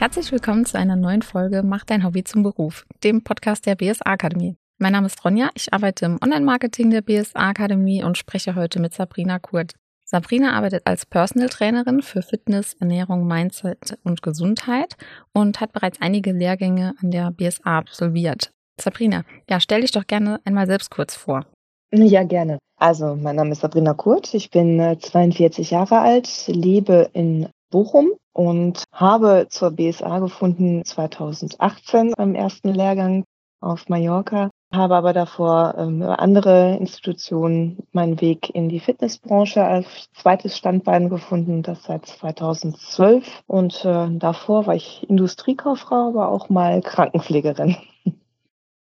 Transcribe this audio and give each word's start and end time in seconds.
Herzlich 0.00 0.32
willkommen 0.32 0.64
zu 0.64 0.78
einer 0.78 0.96
neuen 0.96 1.20
Folge 1.20 1.62
Mach 1.62 1.84
dein 1.84 2.06
Hobby 2.06 2.24
zum 2.24 2.42
Beruf, 2.42 2.86
dem 3.04 3.22
Podcast 3.22 3.66
der 3.66 3.74
BSA 3.74 4.06
Akademie. 4.06 4.56
Mein 4.78 4.92
Name 4.92 5.08
ist 5.08 5.22
Ronja, 5.26 5.50
ich 5.54 5.74
arbeite 5.74 6.06
im 6.06 6.18
Online-Marketing 6.24 6.88
der 6.88 7.02
BSA 7.02 7.50
Akademie 7.50 8.02
und 8.02 8.16
spreche 8.16 8.54
heute 8.54 8.80
mit 8.80 8.94
Sabrina 8.94 9.38
Kurt. 9.38 9.74
Sabrina 10.06 10.54
arbeitet 10.54 10.86
als 10.86 11.04
Personal 11.04 11.50
Trainerin 11.50 12.00
für 12.00 12.22
Fitness, 12.22 12.72
Ernährung, 12.80 13.26
Mindset 13.26 13.98
und 14.02 14.22
Gesundheit 14.22 14.96
und 15.34 15.60
hat 15.60 15.74
bereits 15.74 16.00
einige 16.00 16.32
Lehrgänge 16.32 16.94
an 17.02 17.10
der 17.10 17.30
BSA 17.30 17.76
absolviert. 17.76 18.52
Sabrina, 18.80 19.24
ja, 19.50 19.60
stell 19.60 19.82
dich 19.82 19.92
doch 19.92 20.06
gerne 20.06 20.40
einmal 20.46 20.66
selbst 20.66 20.90
kurz 20.90 21.14
vor. 21.14 21.44
Ja, 21.92 22.22
gerne. 22.22 22.56
Also, 22.78 23.16
mein 23.16 23.36
Name 23.36 23.52
ist 23.52 23.60
Sabrina 23.60 23.92
Kurt, 23.92 24.32
ich 24.32 24.50
bin 24.50 24.78
42 24.98 25.70
äh, 25.70 25.74
Jahre 25.74 25.98
alt, 25.98 26.46
lebe 26.46 27.10
in 27.12 27.50
Bochum 27.70 28.12
und 28.32 28.84
habe 28.92 29.46
zur 29.48 29.70
BSA 29.70 30.18
gefunden 30.18 30.84
2018 30.84 32.12
beim 32.16 32.34
ersten 32.34 32.74
Lehrgang 32.74 33.24
auf 33.60 33.88
Mallorca, 33.88 34.50
habe 34.72 34.96
aber 34.96 35.12
davor 35.12 35.74
ähm, 35.76 36.02
andere 36.02 36.76
Institutionen 36.76 37.78
meinen 37.92 38.20
Weg 38.20 38.50
in 38.54 38.68
die 38.68 38.80
Fitnessbranche 38.80 39.62
als 39.62 40.08
zweites 40.14 40.56
Standbein 40.56 41.08
gefunden, 41.08 41.62
das 41.62 41.82
seit 41.84 42.06
2012 42.06 43.42
und 43.46 43.84
äh, 43.84 44.08
davor 44.10 44.66
war 44.66 44.74
ich 44.74 45.08
Industriekauffrau, 45.08 46.08
aber 46.08 46.28
auch 46.28 46.48
mal 46.48 46.80
Krankenpflegerin. 46.80 47.76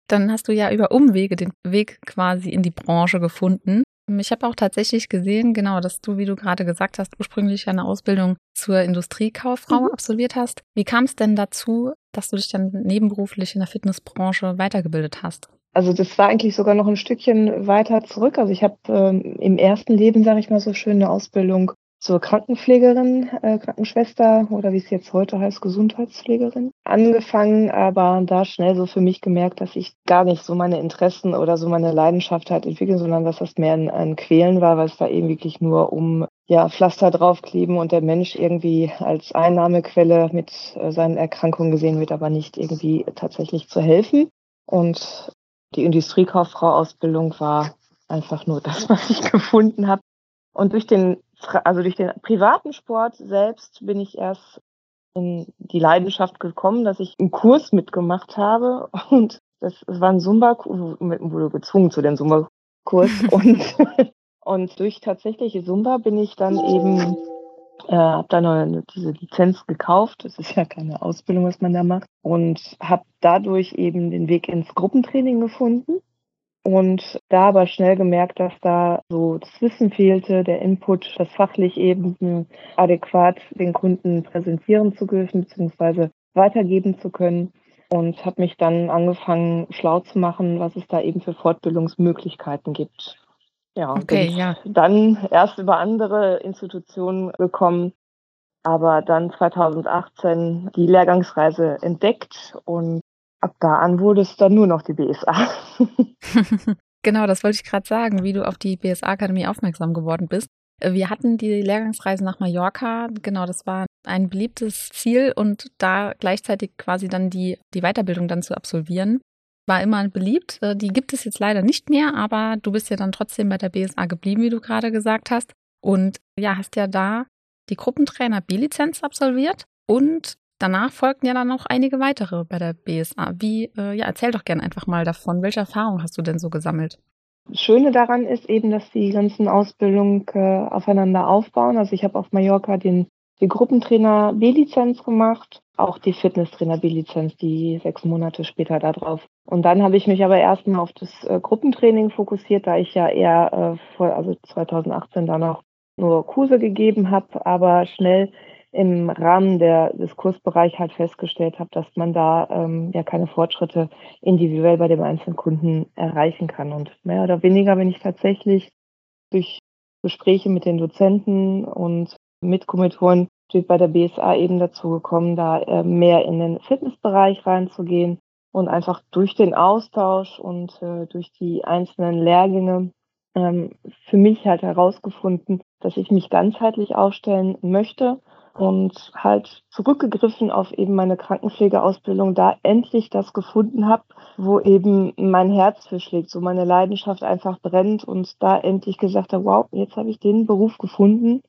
Dann 0.08 0.32
hast 0.32 0.48
du 0.48 0.52
ja 0.52 0.72
über 0.72 0.92
Umwege 0.92 1.36
den 1.36 1.54
Weg 1.64 2.00
quasi 2.06 2.50
in 2.50 2.62
die 2.62 2.72
Branche 2.72 3.20
gefunden. 3.20 3.84
Ich 4.08 4.32
habe 4.32 4.48
auch 4.48 4.56
tatsächlich 4.56 5.08
gesehen, 5.08 5.54
genau, 5.54 5.80
dass 5.80 6.02
du, 6.02 6.18
wie 6.18 6.26
du 6.26 6.36
gerade 6.36 6.66
gesagt 6.66 7.00
hast, 7.00 7.18
ursprünglich 7.20 7.68
eine 7.70 7.86
Ausbildung 7.86 8.36
zur 8.54 8.82
Industriekauffrau 8.82 9.82
mhm. 9.82 9.92
absolviert 9.92 10.36
hast. 10.36 10.62
Wie 10.76 10.84
kam 10.84 11.06
es 11.06 11.16
denn 11.16 11.36
dazu, 11.36 11.94
dass 12.12 12.30
du 12.30 12.36
dich 12.36 12.50
dann 12.50 12.72
nebenberuflich 12.72 13.56
in 13.56 13.60
der 13.60 13.68
Fitnessbranche 13.68 14.58
weitergebildet 14.58 15.24
hast? 15.24 15.48
Also 15.74 15.94
das 15.94 16.18
war 16.18 16.28
eigentlich 16.28 16.56
sogar 16.56 16.76
noch 16.76 16.88
ein 16.88 16.98
Stückchen 16.98 17.66
weiter 17.66 18.04
zurück. 18.04 18.38
Also 18.38 18.52
ich 18.52 18.62
habe 18.62 18.78
ähm, 18.90 19.38
im 19.40 19.58
ersten 19.58 19.94
Leben, 19.94 20.24
sage 20.24 20.40
ich 20.40 20.50
mal 20.50 20.60
so 20.60 20.74
schön, 20.74 20.98
eine 20.98 21.10
Ausbildung 21.10 21.72
zur 22.04 22.20
Krankenpflegerin, 22.20 23.30
äh, 23.44 23.60
Krankenschwester 23.60 24.48
oder 24.50 24.74
wie 24.74 24.78
es 24.78 24.90
jetzt 24.90 25.14
heute 25.14 25.40
heißt, 25.40 25.62
Gesundheitspflegerin 25.62 26.72
angefangen, 26.84 27.72
aber 27.72 28.22
da 28.26 28.44
schnell 28.44 28.76
so 28.76 28.86
für 28.86 29.00
mich 29.00 29.22
gemerkt, 29.22 29.62
dass 29.62 29.78
ich 29.78 29.96
gar 30.06 30.26
nicht 30.26 30.44
so 30.44 30.54
meine 30.54 30.82
Interessen 30.82 31.34
oder 31.34 31.56
so 31.56 31.70
meine 31.70 31.94
Leidenschaft 31.94 32.52
halt 32.52 32.66
entwickeln, 32.66 32.98
sondern 32.98 33.24
dass 33.24 33.38
das 33.38 33.58
mehr 33.58 33.76
ein, 33.76 33.90
ein 33.90 34.18
Quälen 34.18 34.60
war, 34.60 34.76
weil 34.76 34.88
es 34.88 34.98
da 34.98 35.08
eben 35.08 35.30
wirklich 35.30 35.62
nur 35.62 35.94
um 35.94 36.28
ja, 36.46 36.68
Pflaster 36.68 37.10
draufkleben 37.10 37.78
und 37.78 37.94
der 37.94 38.02
Mensch 38.02 38.36
irgendwie 38.36 38.92
als 39.00 39.32
Einnahmequelle 39.32 40.30
mit 40.34 40.52
äh, 40.76 40.92
seinen 40.92 41.16
Erkrankungen 41.16 41.72
gesehen 41.72 42.02
wird, 42.02 42.12
aber 42.12 42.30
nicht 42.30 42.58
irgendwie 42.58 43.06
tatsächlich 43.16 43.70
zu 43.70 43.80
helfen. 43.80 44.28
Und 44.66 45.32
die 45.76 45.86
Industriekauffrau-Ausbildung 45.86 47.34
war 47.40 47.76
einfach 48.10 48.46
nur 48.46 48.60
das, 48.60 48.90
was 48.90 49.10
ich 49.10 49.22
gefunden 49.32 49.88
habe. 49.88 50.02
Und 50.54 50.74
durch 50.74 50.86
den 50.86 51.18
also 51.48 51.82
durch 51.82 51.96
den 51.96 52.12
privaten 52.22 52.74
Sport 52.74 53.16
selbst 53.16 53.86
bin 53.86 54.00
ich 54.00 54.18
erst 54.18 54.62
in 55.14 55.48
die 55.58 55.80
Leidenschaft 55.80 56.40
gekommen, 56.40 56.84
dass 56.84 57.00
ich 57.00 57.16
einen 57.20 57.32
Kurs 57.32 57.72
mitgemacht 57.72 58.38
habe. 58.38 58.90
Und 59.10 59.40
das, 59.60 59.84
war 59.88 60.10
ein 60.10 60.20
Zumba, 60.20 60.58
wurde 60.66 61.50
gezwungen 61.50 61.92
zu 61.92 62.02
dem 62.02 62.18
Zumba-Kurs. 62.18 63.12
Und, 63.32 63.76
und 64.46 64.78
durch 64.78 65.00
tatsächliche 65.00 65.64
Zumba 65.64 66.00
bin 66.00 66.18
ich 66.18 66.36
dann 66.36 66.58
eben, 66.58 67.16
äh, 67.88 67.96
habe 67.96 68.28
dann 68.28 68.46
eine, 68.46 68.84
diese 68.94 69.12
Lizenz 69.12 69.66
gekauft, 69.66 70.26
das 70.26 70.38
ist 70.38 70.56
ja 70.56 70.66
keine 70.66 71.02
Ausbildung, 71.02 71.46
was 71.46 71.62
man 71.62 71.72
da 71.72 71.84
macht. 71.84 72.10
Und 72.22 72.76
habe 72.82 73.04
dadurch 73.22 73.74
eben 73.74 74.12
den 74.12 74.28
Weg 74.28 74.50
ins 74.50 74.68
Gruppentraining 74.76 75.40
gefunden 75.40 76.02
und 76.64 77.20
da 77.28 77.50
aber 77.50 77.68
schnell 77.68 77.98
gemerkt, 77.98 78.40
dass 78.40 78.54
da 78.62 79.02
so 79.10 79.38
das 79.38 79.62
Wissen 79.62 79.92
fehlte, 79.92 80.44
der 80.44 80.62
Input, 80.62 81.14
das 81.18 81.30
fachlich 81.32 81.78
eben 81.78 82.48
adäquat 82.78 83.38
den 83.52 83.74
Kunden 83.74 84.24
präsentieren 84.24 84.96
zu 84.96 85.06
dürfen, 85.06 85.42
beziehungsweise 85.42 86.12
weitergeben 86.34 86.98
zu 87.00 87.10
können. 87.10 87.52
Und 87.90 88.26
habe 88.26 88.42
mich 88.42 88.58
dann 88.58 88.90
angefangen, 88.90 89.68
schlau 89.70 90.00
zu 90.00 90.18
machen, 90.18 90.60
was 90.60 90.76
es 90.76 90.88
da 90.88 91.00
eben 91.00 91.22
für 91.22 91.34
Fortbildungsmöglichkeiten 91.34 92.74
gibt. 92.74 93.22
Ja, 93.76 93.92
okay, 93.92 94.30
ja. 94.30 94.56
dann 94.66 95.28
erst 95.30 95.60
über 95.60 95.78
andere 95.78 96.38
Institutionen 96.38 97.32
gekommen, 97.34 97.94
aber 98.64 99.02
dann 99.02 99.32
2018 99.32 100.72
die 100.76 100.88
Lehrgangsreise 100.88 101.78
entdeckt 101.82 102.56
und 102.66 103.02
ab 103.44 103.56
da 103.60 103.76
an 103.76 104.00
wurde 104.00 104.22
es 104.22 104.36
dann 104.38 104.54
nur 104.54 104.68
noch 104.68 104.82
die 104.82 104.94
BSA. 104.94 105.50
genau, 107.04 107.28
das 107.28 107.44
wollte 107.44 107.56
ich 107.56 107.64
gerade 107.64 107.88
sagen, 107.88 108.24
wie 108.24 108.34
du 108.34 108.48
auf 108.48 108.58
die 108.58 108.78
BSA-Akademie 108.78 109.48
aufmerksam 109.48 109.94
geworden 109.94 110.28
bist. 110.28 110.48
Wir 110.82 111.10
hatten 111.10 111.38
die 111.38 111.62
Lehrgangsreise 111.62 112.24
nach 112.24 112.40
Mallorca, 112.40 113.08
genau, 113.22 113.46
das 113.46 113.66
war 113.66 113.86
ein 114.06 114.30
beliebtes 114.30 114.90
Ziel 114.90 115.32
und 115.36 115.68
da 115.78 116.14
gleichzeitig 116.20 116.72
quasi 116.78 117.08
dann 117.08 117.30
die, 117.30 117.60
die 117.74 117.82
Weiterbildung 117.82 118.28
dann 118.28 118.42
zu 118.42 118.56
absolvieren, 118.56 119.22
war 119.68 119.82
immer 119.82 120.08
beliebt. 120.10 120.60
Äh, 120.62 120.76
die 120.76 120.90
gibt 120.90 121.14
es 121.14 121.24
jetzt 121.24 121.40
leider 121.40 121.62
nicht 121.62 121.90
mehr, 121.90 122.16
aber 122.16 122.56
du 122.62 122.72
bist 122.72 122.90
ja 122.90 122.98
dann 122.98 123.12
trotzdem 123.12 123.50
bei 123.50 123.58
der 123.58 123.70
BSA 123.70 124.06
geblieben, 124.08 124.42
wie 124.42 124.50
du 124.50 124.60
gerade 124.60 124.92
gesagt 124.92 125.32
hast. 125.32 125.54
Und 125.82 126.18
ja, 126.40 126.58
hast 126.58 126.76
ja 126.76 126.88
da 126.88 127.26
die 127.70 127.76
Gruppentrainer 127.76 128.42
B-Lizenz 128.42 129.04
absolviert 129.04 129.66
und 129.88 130.36
Danach 130.64 130.94
folgten 130.94 131.26
ja 131.26 131.34
dann 131.34 131.50
noch 131.50 131.66
einige 131.66 132.00
weitere 132.00 132.46
bei 132.46 132.58
der 132.58 132.72
BSA. 132.72 133.34
Wie, 133.38 133.66
äh, 133.78 133.98
ja, 133.98 134.06
erzähl 134.06 134.32
doch 134.32 134.46
gerne 134.46 134.64
einfach 134.64 134.88
mal 134.88 135.04
davon. 135.04 135.42
Welche 135.42 135.60
Erfahrungen 135.60 136.02
hast 136.02 136.18
du 136.18 136.22
denn 136.22 136.40
so 136.40 136.50
gesammelt? 136.50 137.00
Das 137.50 137.60
Schöne 137.60 137.92
daran 137.92 138.26
ist 138.26 138.50
eben, 138.50 138.72
dass 138.72 138.90
die 138.92 139.10
ganzen 139.10 139.50
Ausbildungen 139.50 140.26
äh, 140.34 140.40
aufeinander 140.40 141.28
aufbauen. 141.28 141.78
Also 141.78 141.92
ich 141.92 142.06
habe 142.06 142.18
auf 142.18 142.32
Mallorca 142.32 142.78
den, 142.78 143.08
die 143.42 143.50
Gruppentrainer 143.50 144.32
B-Lizenz 144.32 145.04
gemacht, 145.04 145.60
auch 145.76 145.98
die 145.98 146.14
Fitnesstrainer 146.14 146.78
B-Lizenz, 146.78 147.36
die 147.36 147.82
sechs 147.84 148.06
Monate 148.06 148.46
später 148.46 148.80
da 148.80 148.94
drauf. 148.94 149.20
Und 149.46 149.64
dann 149.64 149.84
habe 149.84 149.98
ich 149.98 150.08
mich 150.08 150.24
aber 150.24 150.38
erstmal 150.38 150.80
auf 150.80 150.94
das 150.94 151.12
äh, 151.26 151.42
Gruppentraining 151.42 152.10
fokussiert, 152.10 152.68
da 152.68 152.78
ich 152.78 152.94
ja 152.94 153.10
eher 153.10 153.52
äh, 153.78 153.98
vor, 153.98 154.16
also 154.16 154.38
2018 154.54 155.26
dann 155.26 155.42
noch 155.42 155.62
nur 155.98 156.26
Kurse 156.26 156.58
gegeben 156.58 157.12
habe, 157.12 157.46
aber 157.46 157.86
schnell 157.86 158.32
im 158.74 159.10
Rahmen 159.10 159.60
der, 159.60 159.94
des 159.94 160.16
Kursbereichs 160.16 160.80
halt 160.80 160.94
festgestellt 160.94 161.60
habe, 161.60 161.70
dass 161.72 161.86
man 161.96 162.12
da 162.12 162.48
ähm, 162.50 162.92
ja 162.94 163.04
keine 163.04 163.28
Fortschritte 163.28 163.90
individuell 164.22 164.78
bei 164.78 164.88
dem 164.88 165.02
einzelnen 165.02 165.36
Kunden 165.36 165.86
erreichen 165.96 166.48
kann. 166.48 166.74
Und 166.74 166.92
mehr 167.04 167.24
oder 167.24 167.44
weniger 167.44 167.76
bin 167.76 167.90
ich 167.90 168.00
tatsächlich 168.00 168.72
durch 169.32 169.60
Gespräche 170.02 170.50
mit 170.50 170.66
den 170.66 170.80
Dozenten 170.80 171.66
und 171.66 172.16
mit 172.42 172.68
Kommilitonen 172.68 173.28
bei 173.68 173.78
der 173.78 173.88
BSA 173.88 174.36
eben 174.36 174.58
dazu 174.58 174.90
gekommen, 174.90 175.36
da 175.36 175.60
äh, 175.60 175.84
mehr 175.84 176.26
in 176.26 176.40
den 176.40 176.60
Fitnessbereich 176.62 177.46
reinzugehen 177.46 178.18
und 178.52 178.68
einfach 178.68 179.02
durch 179.12 179.36
den 179.36 179.54
Austausch 179.54 180.40
und 180.40 180.82
äh, 180.82 181.06
durch 181.06 181.32
die 181.34 181.64
einzelnen 181.64 182.24
Lehrgänge 182.24 182.92
ähm, 183.36 183.72
für 184.10 184.18
mich 184.18 184.46
halt 184.46 184.64
herausgefunden, 184.64 185.62
dass 185.82 185.98
ich 185.98 186.10
mich 186.10 186.32
ganzheitlich 186.32 186.96
aufstellen 186.96 187.58
möchte 187.62 188.20
und 188.54 189.12
halt 189.16 189.64
zurückgegriffen 189.70 190.52
auf 190.52 190.72
eben 190.72 190.94
meine 190.94 191.18
Krankenpflegeausbildung, 191.18 192.36
da 192.36 192.58
endlich 192.62 193.10
das 193.10 193.34
gefunden 193.34 193.88
habe, 193.88 194.04
wo 194.38 194.60
eben 194.60 195.14
mein 195.18 195.52
Herz 195.52 195.88
für 195.88 196.00
schlägt, 196.00 196.30
so 196.30 196.40
meine 196.40 196.64
Leidenschaft 196.64 197.24
einfach 197.24 197.60
brennt 197.60 198.04
und 198.04 198.42
da 198.42 198.58
endlich 198.58 198.98
gesagt 198.98 199.34
habe, 199.34 199.46
wow, 199.46 199.68
jetzt 199.72 199.96
habe 199.96 200.10
ich 200.10 200.20
den 200.20 200.46
Beruf 200.46 200.78
gefunden, 200.78 201.42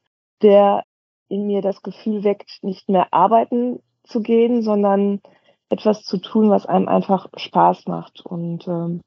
der 0.43 0.83
in 1.29 1.47
mir 1.47 1.61
das 1.61 1.83
Gefühl 1.83 2.25
weckt, 2.25 2.63
nicht 2.63 2.89
mehr 2.89 3.13
arbeiten 3.13 3.81
zu 4.05 4.23
gehen, 4.23 4.63
sondern 4.63 5.21
etwas 5.69 6.05
zu 6.05 6.19
tun, 6.19 6.51
was 6.51 6.67
einem 6.67 6.89
einfach 6.89 7.29
Spaß 7.37 7.87
macht. 7.87 8.25
Und, 8.25 8.67
ähm, 8.69 9.01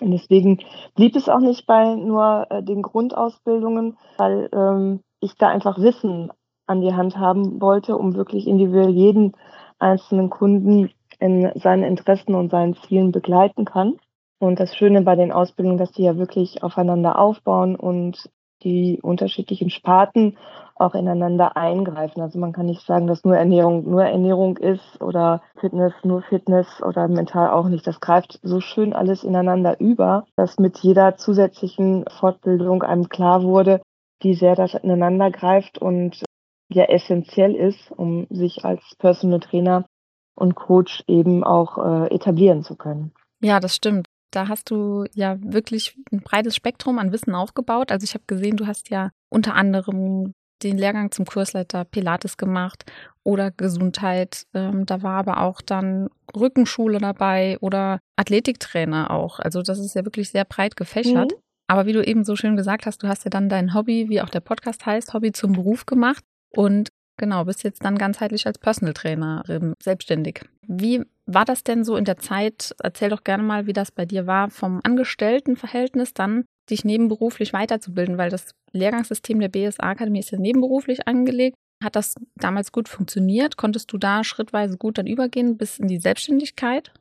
deswegen 0.00 0.58
blieb 0.94 1.16
es 1.16 1.28
auch 1.28 1.40
nicht 1.40 1.66
bei 1.66 1.94
nur 1.94 2.46
äh, 2.50 2.62
den 2.62 2.82
Grundausbildungen, 2.82 3.96
weil 4.16 4.48
ähm, 4.52 5.00
ich 5.20 5.36
da 5.36 5.48
einfach 5.48 5.78
Wissen 5.78 6.30
an 6.66 6.80
die 6.80 6.94
Hand 6.94 7.16
haben 7.16 7.60
wollte, 7.60 7.96
um 7.96 8.14
wirklich 8.14 8.46
individuell 8.46 8.90
jeden 8.90 9.32
einzelnen 9.78 10.30
Kunden 10.30 10.90
in 11.18 11.50
seinen 11.54 11.84
Interessen 11.84 12.34
und 12.34 12.50
seinen 12.50 12.74
Zielen 12.74 13.12
begleiten 13.12 13.64
kann. 13.64 13.96
Und 14.38 14.60
das 14.60 14.76
Schöne 14.76 15.02
bei 15.02 15.16
den 15.16 15.32
Ausbildungen, 15.32 15.78
dass 15.78 15.92
die 15.92 16.02
ja 16.02 16.16
wirklich 16.16 16.62
aufeinander 16.62 17.18
aufbauen 17.18 17.74
und 17.76 18.28
die 18.62 19.00
unterschiedlichen 19.02 19.70
Sparten 19.70 20.36
auch 20.74 20.94
ineinander 20.94 21.56
eingreifen. 21.56 22.20
Also 22.20 22.38
man 22.38 22.52
kann 22.52 22.66
nicht 22.66 22.82
sagen, 22.82 23.06
dass 23.06 23.24
nur 23.24 23.36
Ernährung 23.36 23.88
nur 23.88 24.04
Ernährung 24.04 24.58
ist 24.58 25.00
oder 25.00 25.42
Fitness 25.58 25.94
nur 26.04 26.22
Fitness 26.22 26.82
oder 26.82 27.08
mental 27.08 27.50
auch 27.50 27.68
nicht. 27.68 27.86
Das 27.86 28.00
greift 28.00 28.38
so 28.42 28.60
schön 28.60 28.92
alles 28.92 29.24
ineinander 29.24 29.80
über, 29.80 30.24
dass 30.36 30.58
mit 30.58 30.78
jeder 30.78 31.16
zusätzlichen 31.16 32.04
Fortbildung 32.20 32.82
einem 32.82 33.08
klar 33.08 33.42
wurde, 33.42 33.80
wie 34.20 34.34
sehr 34.34 34.54
das 34.54 34.74
ineinander 34.74 35.30
greift 35.30 35.78
und 35.78 36.25
ja 36.68 36.84
essentiell 36.84 37.54
ist, 37.54 37.90
um 37.90 38.26
sich 38.30 38.64
als 38.64 38.82
Personal 38.98 39.40
Trainer 39.40 39.86
und 40.34 40.54
Coach 40.54 41.02
eben 41.06 41.44
auch 41.44 41.78
äh, 41.78 42.14
etablieren 42.14 42.62
zu 42.62 42.76
können. 42.76 43.12
Ja, 43.40 43.60
das 43.60 43.74
stimmt. 43.74 44.08
Da 44.32 44.48
hast 44.48 44.70
du 44.70 45.04
ja 45.14 45.36
wirklich 45.40 45.96
ein 46.12 46.20
breites 46.20 46.56
Spektrum 46.56 46.98
an 46.98 47.12
Wissen 47.12 47.34
aufgebaut. 47.34 47.90
Also 47.90 48.04
ich 48.04 48.14
habe 48.14 48.24
gesehen, 48.26 48.56
du 48.56 48.66
hast 48.66 48.90
ja 48.90 49.10
unter 49.30 49.54
anderem 49.54 50.34
den 50.62 50.78
Lehrgang 50.78 51.10
zum 51.10 51.26
Kursleiter 51.26 51.84
Pilates 51.84 52.36
gemacht 52.36 52.84
oder 53.22 53.50
Gesundheit. 53.50 54.46
Ähm, 54.54 54.86
da 54.86 55.02
war 55.02 55.18
aber 55.18 55.42
auch 55.42 55.60
dann 55.60 56.08
Rückenschule 56.34 56.98
dabei 56.98 57.58
oder 57.60 58.00
Athletiktrainer 58.16 59.10
auch. 59.10 59.38
Also 59.38 59.62
das 59.62 59.78
ist 59.78 59.94
ja 59.94 60.04
wirklich 60.04 60.30
sehr 60.30 60.44
breit 60.44 60.76
gefächert. 60.76 61.32
Mhm. 61.32 61.38
Aber 61.68 61.86
wie 61.86 61.92
du 61.92 62.04
eben 62.04 62.24
so 62.24 62.36
schön 62.36 62.56
gesagt 62.56 62.86
hast, 62.86 63.02
du 63.02 63.08
hast 63.08 63.24
ja 63.24 63.30
dann 63.30 63.48
dein 63.48 63.74
Hobby, 63.74 64.08
wie 64.08 64.20
auch 64.20 64.28
der 64.28 64.40
Podcast 64.40 64.86
heißt, 64.86 65.14
Hobby 65.14 65.32
zum 65.32 65.52
Beruf 65.52 65.84
gemacht 65.84 66.24
und 66.50 66.88
genau, 67.16 67.44
bist 67.44 67.64
jetzt 67.64 67.84
dann 67.84 67.98
ganzheitlich 67.98 68.46
als 68.46 68.58
Personal 68.58 68.94
Trainerin 68.94 69.74
selbstständig. 69.82 70.44
Wie 70.66 71.04
war 71.26 71.44
das 71.44 71.64
denn 71.64 71.84
so 71.84 71.96
in 71.96 72.04
der 72.04 72.18
Zeit? 72.18 72.74
Erzähl 72.82 73.10
doch 73.10 73.24
gerne 73.24 73.42
mal, 73.42 73.66
wie 73.66 73.72
das 73.72 73.90
bei 73.90 74.04
dir 74.04 74.26
war, 74.26 74.50
vom 74.50 74.80
Angestelltenverhältnis 74.84 76.14
dann 76.14 76.44
dich 76.70 76.84
nebenberuflich 76.84 77.52
weiterzubilden, 77.52 78.18
weil 78.18 78.30
das 78.30 78.52
Lehrgangssystem 78.72 79.38
der 79.40 79.48
BSA-Akademie 79.48 80.18
ist 80.18 80.30
ja 80.30 80.38
nebenberuflich 80.38 81.06
angelegt. 81.06 81.56
Hat 81.82 81.94
das 81.94 82.14
damals 82.36 82.72
gut 82.72 82.88
funktioniert? 82.88 83.56
Konntest 83.56 83.92
du 83.92 83.98
da 83.98 84.24
schrittweise 84.24 84.76
gut 84.76 84.98
dann 84.98 85.06
übergehen 85.06 85.56
bis 85.56 85.78
in 85.78 85.88
die 85.88 85.98
Selbstständigkeit? 85.98 86.92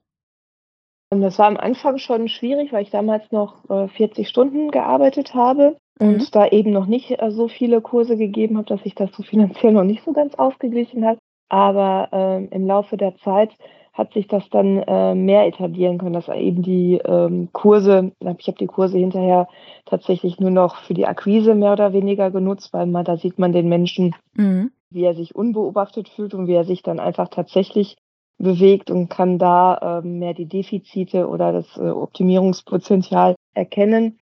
Das 1.11 1.39
war 1.39 1.47
am 1.47 1.57
Anfang 1.57 1.97
schon 1.97 2.27
schwierig, 2.27 2.73
weil 2.73 2.83
ich 2.83 2.89
damals 2.89 3.31
noch 3.31 3.63
40 3.67 4.17
äh, 4.17 4.29
Stunden 4.29 4.71
gearbeitet 4.71 5.33
habe 5.33 5.77
mhm. 5.99 6.07
und 6.07 6.35
da 6.35 6.47
eben 6.47 6.71
noch 6.71 6.85
nicht 6.85 7.11
äh, 7.11 7.31
so 7.31 7.47
viele 7.47 7.81
Kurse 7.81 8.17
gegeben 8.17 8.57
habe, 8.57 8.67
dass 8.67 8.83
sich 8.83 8.95
das 8.95 9.11
so 9.13 9.23
finanziell 9.23 9.73
noch 9.73 9.83
nicht 9.83 10.03
so 10.03 10.13
ganz 10.13 10.35
ausgeglichen 10.35 11.05
hat. 11.05 11.17
Aber 11.49 12.09
ähm, 12.11 12.49
im 12.51 12.65
Laufe 12.65 12.97
der 12.97 13.15
Zeit 13.17 13.51
hat 13.95 14.13
sich 14.13 14.27
das 14.27 14.49
dann 14.49 14.79
äh, 14.79 15.15
mehr 15.15 15.47
etablieren 15.47 15.97
können, 15.97 16.13
dass 16.13 16.27
eben 16.27 16.61
die 16.61 16.99
ähm, 17.05 17.49
Kurse, 17.53 18.11
ich 18.37 18.47
habe 18.47 18.57
die 18.57 18.67
Kurse 18.67 18.97
hinterher 18.97 19.47
tatsächlich 19.85 20.37
nur 20.39 20.51
noch 20.51 20.83
für 20.83 20.93
die 20.93 21.05
Akquise 21.05 21.55
mehr 21.55 21.71
oder 21.71 21.93
weniger 21.93 22.29
genutzt, 22.29 22.73
weil 22.73 22.87
man 22.87 23.05
da 23.05 23.15
sieht 23.15 23.39
man 23.39 23.53
den 23.53 23.69
Menschen, 23.69 24.13
mhm. 24.35 24.71
wie 24.89 25.03
er 25.03 25.15
sich 25.15 25.33
unbeobachtet 25.33 26.09
fühlt 26.09 26.33
und 26.33 26.47
wie 26.47 26.55
er 26.55 26.65
sich 26.65 26.83
dann 26.83 26.99
einfach 26.99 27.29
tatsächlich 27.29 27.95
bewegt 28.37 28.91
und 28.91 29.07
kann 29.07 29.39
da 29.39 30.01
ähm, 30.03 30.19
mehr 30.19 30.33
die 30.33 30.47
Defizite 30.47 31.29
oder 31.29 31.53
das 31.53 31.77
äh, 31.77 31.89
Optimierungspotenzial 31.89 33.35
erkennen. 33.53 34.19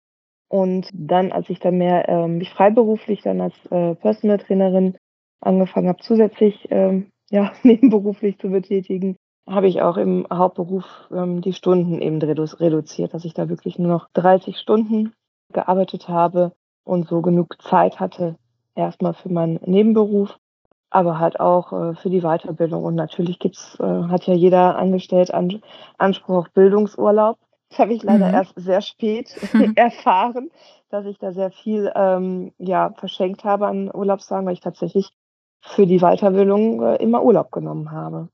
Und 0.49 0.89
dann, 0.93 1.31
als 1.31 1.49
ich 1.49 1.59
dann 1.59 1.77
mehr 1.77 2.07
ähm, 2.07 2.37
mich 2.37 2.49
freiberuflich 2.51 3.21
dann 3.21 3.41
als 3.41 3.53
äh, 3.69 3.95
Personal 3.95 4.37
Trainerin 4.37 4.97
angefangen 5.41 5.89
habe, 5.89 6.01
zusätzlich 6.01 6.67
ähm, 6.71 7.11
ja, 7.29 7.51
nebenberuflich 7.63 8.37
zu 8.39 8.49
betätigen, 8.49 9.17
habe 9.47 9.67
ich 9.67 9.81
auch 9.81 9.97
im 9.97 10.27
Hauptberuf 10.31 10.85
ähm, 11.11 11.41
die 11.41 11.53
Stunden 11.53 12.01
eben 12.01 12.21
redu 12.21 12.43
reduziert, 12.43 13.13
dass 13.13 13.25
ich 13.25 13.33
da 13.33 13.49
wirklich 13.49 13.79
nur 13.79 13.89
noch 13.89 14.09
30 14.13 14.57
Stunden 14.57 15.13
gearbeitet 15.53 16.09
habe 16.09 16.51
und 16.83 17.07
so 17.07 17.21
genug 17.21 17.61
Zeit 17.61 17.99
hatte, 17.99 18.35
erstmal 18.75 19.13
für 19.13 19.29
meinen 19.29 19.59
Nebenberuf, 19.65 20.37
aber 20.89 21.19
halt 21.19 21.39
auch 21.39 21.73
äh, 21.73 21.95
für 21.95 22.09
die 22.09 22.21
Weiterbildung. 22.21 22.83
Und 22.83 22.95
natürlich 22.95 23.39
gibt's, 23.39 23.77
äh, 23.79 23.83
hat 23.83 24.25
ja 24.27 24.33
jeder 24.33 24.77
angestellt 24.77 25.33
An 25.33 25.61
Anspruch 25.97 26.35
auf 26.35 26.51
Bildungsurlaub. 26.51 27.37
Das 27.69 27.79
habe 27.79 27.93
ich 27.93 28.03
leider 28.03 28.29
mhm. 28.29 28.33
erst 28.33 28.53
sehr 28.55 28.81
spät 28.81 29.35
erfahren, 29.75 30.49
dass 30.89 31.05
ich 31.05 31.17
da 31.17 31.33
sehr 31.33 31.51
viel 31.51 31.91
ähm, 31.95 32.53
ja, 32.57 32.93
verschenkt 32.97 33.43
habe 33.43 33.67
an 33.67 33.91
Urlaubstagen, 33.93 34.45
weil 34.45 34.53
ich 34.53 34.61
tatsächlich 34.61 35.11
für 35.61 35.85
die 35.85 35.99
Weiterbildung 35.99 36.81
äh, 36.81 36.95
immer 36.97 37.23
Urlaub 37.23 37.51
genommen 37.51 37.91
habe. 37.91 38.29